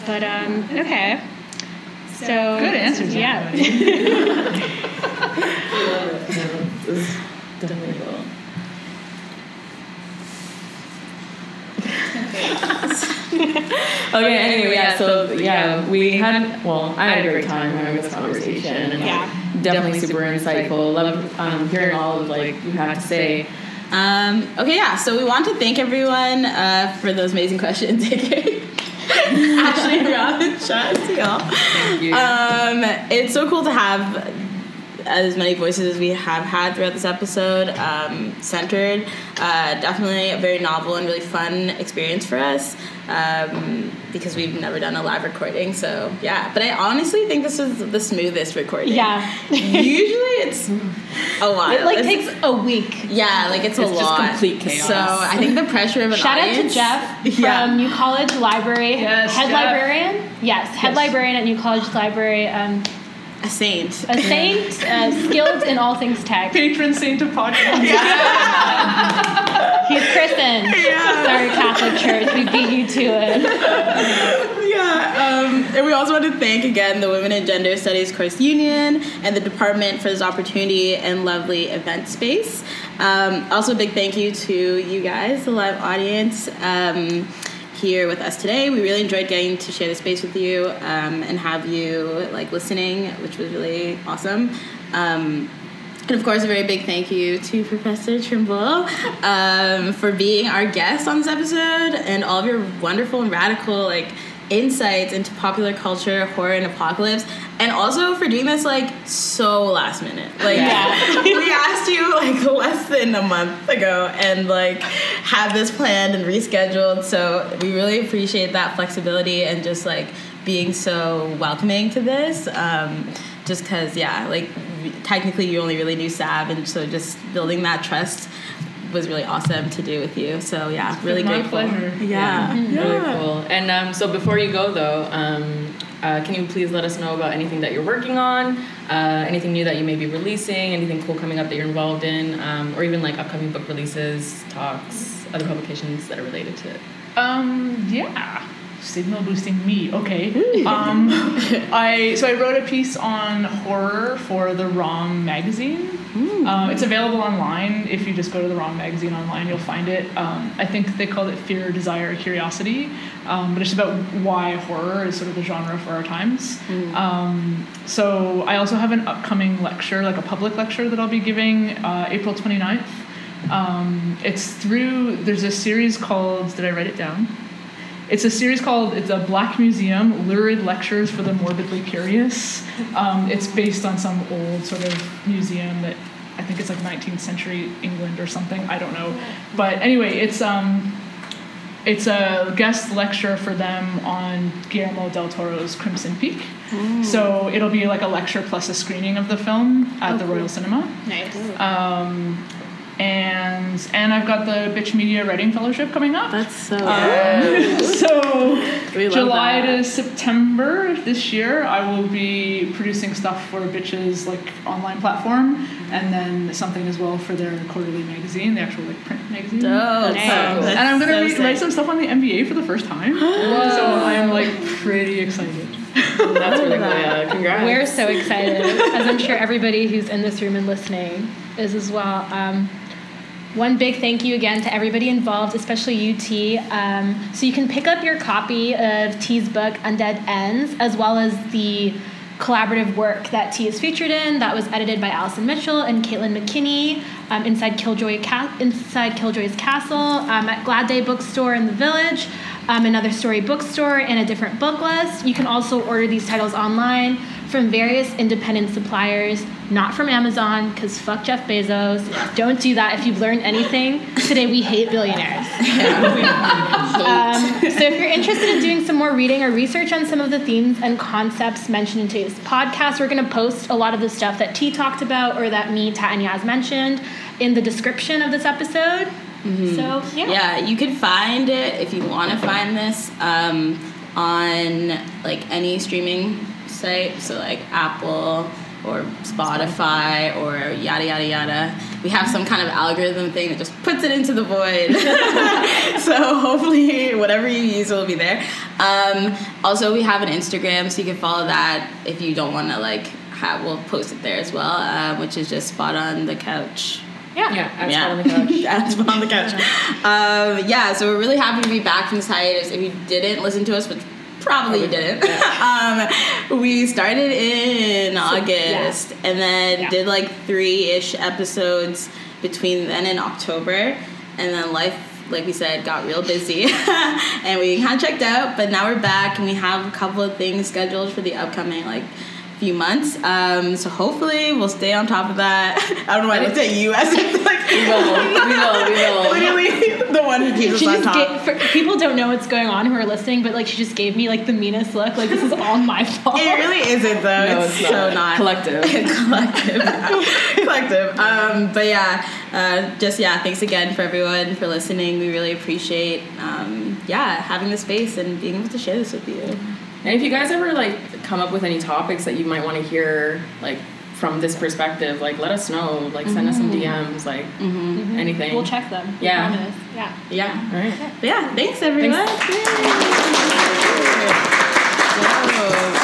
[0.06, 1.22] But um, okay.
[2.14, 3.52] So Good answers, Yeah.
[7.60, 8.20] Definitely cool.
[13.34, 18.14] okay, anyway, yeah, so yeah, we had, well, I had a great time having this
[18.14, 18.92] conversation.
[18.92, 19.30] And Yeah.
[19.62, 20.94] Definitely super insightful.
[20.94, 23.48] Love um, hearing all of like you have to say.
[23.94, 24.96] Um, okay, yeah.
[24.96, 28.04] So we want to thank everyone uh, for those amazing questions.
[28.04, 30.00] Ashley,
[30.60, 31.40] shout out to y'all.
[31.40, 32.14] Thank you.
[32.14, 34.43] Um, it's so cool to have
[35.06, 39.06] as many voices as we have had throughout this episode um, centered.
[39.38, 42.76] Uh, definitely a very novel and really fun experience for us
[43.10, 45.74] um, because we've never done a live recording.
[45.74, 48.94] So yeah, but I honestly think this is the smoothest recording.
[48.94, 49.34] Yeah.
[49.50, 50.70] Usually it's
[51.42, 51.74] a lot.
[51.74, 53.06] It like It's- takes a week.
[53.10, 54.30] yeah, like it's, a It's just lot.
[54.30, 54.88] complete chaos.
[54.88, 56.74] So I think the pressure of an Shout out to audience.
[56.74, 57.76] Jeff from Yeah.
[57.76, 58.92] New College Library.
[59.02, 59.54] Yes, head Jeff.
[59.54, 60.30] librarian.
[60.42, 60.96] Yes, head Yes.
[60.98, 62.48] librarian at New College Library.
[62.48, 62.84] Um,
[63.44, 64.06] a saint.
[64.10, 66.54] a saint, uh, skilled in all things tech.
[66.54, 67.82] Patron saint of podcasts.
[69.88, 70.74] He's christened.
[70.74, 72.34] Sorry, Catholic Church.
[72.34, 73.42] We beat you to it.
[74.74, 78.40] Yeah, um, and we also want to thank again the Women and Gender Studies Course
[78.40, 82.64] Union and the department for this opportunity and lovely event space.
[83.00, 86.48] Um, also, a big thank you to you guys, the live audience.
[86.62, 87.28] Um,
[87.84, 88.70] here with us today.
[88.70, 92.52] We really enjoyed getting to share the space with you um, and have you like
[92.54, 94.52] listening, which was really awesome.
[94.94, 95.50] Um,
[96.08, 98.88] and of course, a very big thank you to Professor Trimble
[99.24, 103.84] um, for being our guest on this episode and all of your wonderful and radical
[103.84, 104.14] like
[104.50, 107.26] insights into popular culture, horror, and apocalypse,
[107.60, 110.32] and also for doing this like so last minute.
[110.40, 111.24] Like Yeah.
[111.24, 116.26] we asked you like less than a month ago, and like have this planned and
[116.26, 117.04] rescheduled.
[117.04, 120.08] So we really appreciate that flexibility and just like
[120.46, 122.48] being so welcoming to this.
[122.48, 123.12] Um,
[123.46, 124.50] just because, yeah, like
[125.04, 128.30] technically you only really knew Sav, and so just building that trust
[128.94, 130.40] was really awesome to do with you.
[130.42, 131.52] So yeah, really my grateful.
[131.52, 131.96] pleasure.
[132.04, 133.40] Yeah, Really cool.
[133.50, 137.16] And um, so before you go though, um, uh, can you please let us know
[137.16, 138.58] about anything that you're working on,
[138.90, 142.04] uh, anything new that you may be releasing, anything cool coming up that you're involved
[142.04, 146.70] in, um, or even like upcoming book releases, talks, other publications that are related to
[146.70, 146.80] it.
[147.16, 148.48] Um, yeah.
[148.84, 149.94] Signal boosting me.
[149.94, 150.34] Okay.
[150.66, 151.08] Um,
[151.72, 156.00] I so I wrote a piece on horror for the ROM magazine.
[156.46, 157.88] Um, it's available online.
[157.88, 160.06] If you just go to the ROM magazine online, you'll find it.
[160.16, 162.92] Um, I think they called it Fear, Desire, Curiosity,
[163.26, 166.60] um, but it's about why horror is sort of the genre for our times.
[166.96, 171.20] Um, so I also have an upcoming lecture, like a public lecture that I'll be
[171.20, 172.86] giving uh, April 29th.
[173.50, 177.28] Um, it's through, there's a series called, did I write it down?
[178.14, 182.64] It's a series called It's a Black Museum Lurid Lectures for the Morbidly Curious.
[182.96, 185.98] Um, it's based on some old sort of museum that
[186.38, 188.62] I think it's like 19th century England or something.
[188.66, 189.20] I don't know.
[189.58, 190.96] But anyway, it's um,
[191.88, 196.40] it's a guest lecture for them on Guillermo del Toro's Crimson Peak.
[197.04, 200.48] So it'll be like a lecture plus a screening of the film at the Royal
[200.48, 200.88] Cinema.
[201.08, 201.36] Nice.
[201.60, 202.48] Um,
[203.00, 206.32] and and I've got the Bitch Media Writing Fellowship coming up.
[206.32, 208.56] That's so Um, so
[208.96, 209.78] We love July that.
[209.78, 216.14] to September this year, I will be producing stuff for Bitch's like online platform, and
[216.14, 219.60] then something as well for their quarterly magazine, the actual like print magazine.
[219.62, 219.70] dope.
[219.72, 220.16] Nice.
[220.16, 222.86] That's And I'm gonna so re- write some stuff on the NBA for the first
[222.86, 225.68] time, so I'm like pretty excited.
[225.96, 226.88] That's really cool.
[226.90, 227.64] Yeah, congrats.
[227.64, 231.28] We're so excited, as I'm sure everybody who's in this room and listening
[231.58, 232.28] is as well.
[232.34, 232.70] Um,
[233.56, 236.58] one big thank you again to everybody involved, especially you, T.
[236.58, 241.20] Um, so you can pick up your copy of T's book, Undead Ends, as well
[241.20, 241.94] as the
[242.40, 246.36] collaborative work that T is featured in that was edited by Allyson Mitchell and Caitlin
[246.36, 251.72] McKinney um, inside Killjoy Ca- inside Killjoy's Kastle um, at Glad Day Bookstore in the
[251.72, 252.28] Village,
[252.68, 255.26] um, another story bookstore, and a different book list.
[255.28, 257.20] You can also order these titles online
[257.54, 262.04] from various independent suppliers, not from Amazon, because fuck Jeff Bezos.
[262.36, 262.98] Don't do that.
[262.98, 265.48] If you've learned anything today, we hate billionaires.
[266.94, 270.30] Um, so if you're interested in doing some more reading or research on some of
[270.30, 274.00] the themes and concepts mentioned in today's podcast, we're going to post a lot of
[274.00, 277.02] the stuff that T talked about or that me, Tat, and Yaz mentioned
[277.40, 279.12] in the description of this episode.
[279.44, 280.28] So yeah.
[280.28, 283.80] Yeah, you could find it if you want to find this um,
[284.16, 284.90] on
[285.24, 286.40] like any streaming
[286.84, 288.50] site, so like Apple
[288.86, 291.76] or Spotify or yada yada yada.
[292.04, 294.92] We have some kind of algorithm thing that just puts it into the void.
[296.02, 298.44] so hopefully, whatever you use will be there.
[298.80, 302.70] Um, also, we have an Instagram, so you can follow that if you don't want
[302.72, 303.08] to like.
[303.44, 307.02] Have, we'll post it there as well, uh, which is just spot on the couch.
[307.36, 307.54] Yeah.
[307.54, 308.00] Yeah, at Yeah.
[308.00, 308.50] Spot on the couch.
[308.64, 309.54] Yeah, on the couch.
[310.64, 312.72] Um, yeah, so we're really happy to be back from this hiatus.
[312.72, 314.02] If you didn't listen to us, which
[314.44, 315.24] probably you didn't,
[315.62, 319.90] um, we started in August and then Yeah.
[319.90, 322.10] did like three ish episodes
[322.42, 323.98] between then and October.
[324.38, 324.96] And then life,
[325.30, 326.66] like we said, got real busy.
[327.46, 330.22] and we kind of checked out, but now we're back and we have a couple
[330.22, 332.04] of things scheduled for the upcoming, like,
[332.64, 333.22] few months.
[333.24, 335.78] Um, so hopefully we'll stay on top of that.
[336.08, 338.04] I don't know why I looked at you as if like We will.
[338.14, 338.84] We will.
[338.86, 339.56] We will.
[339.56, 341.16] literally the one who keeps She us on top.
[341.28, 343.96] gave, for, people don't know what's going on who are listening, but like she just
[343.98, 345.18] gave me like the meanest look.
[345.18, 346.38] Like this is all my fault.
[346.40, 347.46] it really isn't though.
[347.48, 348.14] No, it's, it's so not.
[348.14, 348.84] not Collective.
[349.18, 349.82] collective.
[350.56, 351.20] collective.
[351.20, 353.42] Um, but yeah, uh, just yeah.
[353.44, 355.20] Thanks again for everyone for listening.
[355.20, 359.28] We really appreciate um, yeah having the space and being able to share this with
[359.28, 359.58] you.
[360.04, 362.78] And if you guys ever like come up with any topics that you might want
[362.78, 363.80] to hear, like
[364.16, 366.10] from this perspective, like let us know.
[366.14, 366.48] Like send mm-hmm.
[366.50, 366.82] us some mm-hmm.
[366.82, 368.18] DMs, like mm-hmm.
[368.18, 368.56] anything.
[368.56, 369.18] We'll check them.
[369.22, 369.72] Yeah.
[369.96, 370.18] Yeah.
[370.30, 370.70] Yeah.
[370.74, 370.94] All right.
[371.22, 371.56] Yeah.
[371.56, 372.28] Thanks everyone.
[375.36, 376.00] Thanks.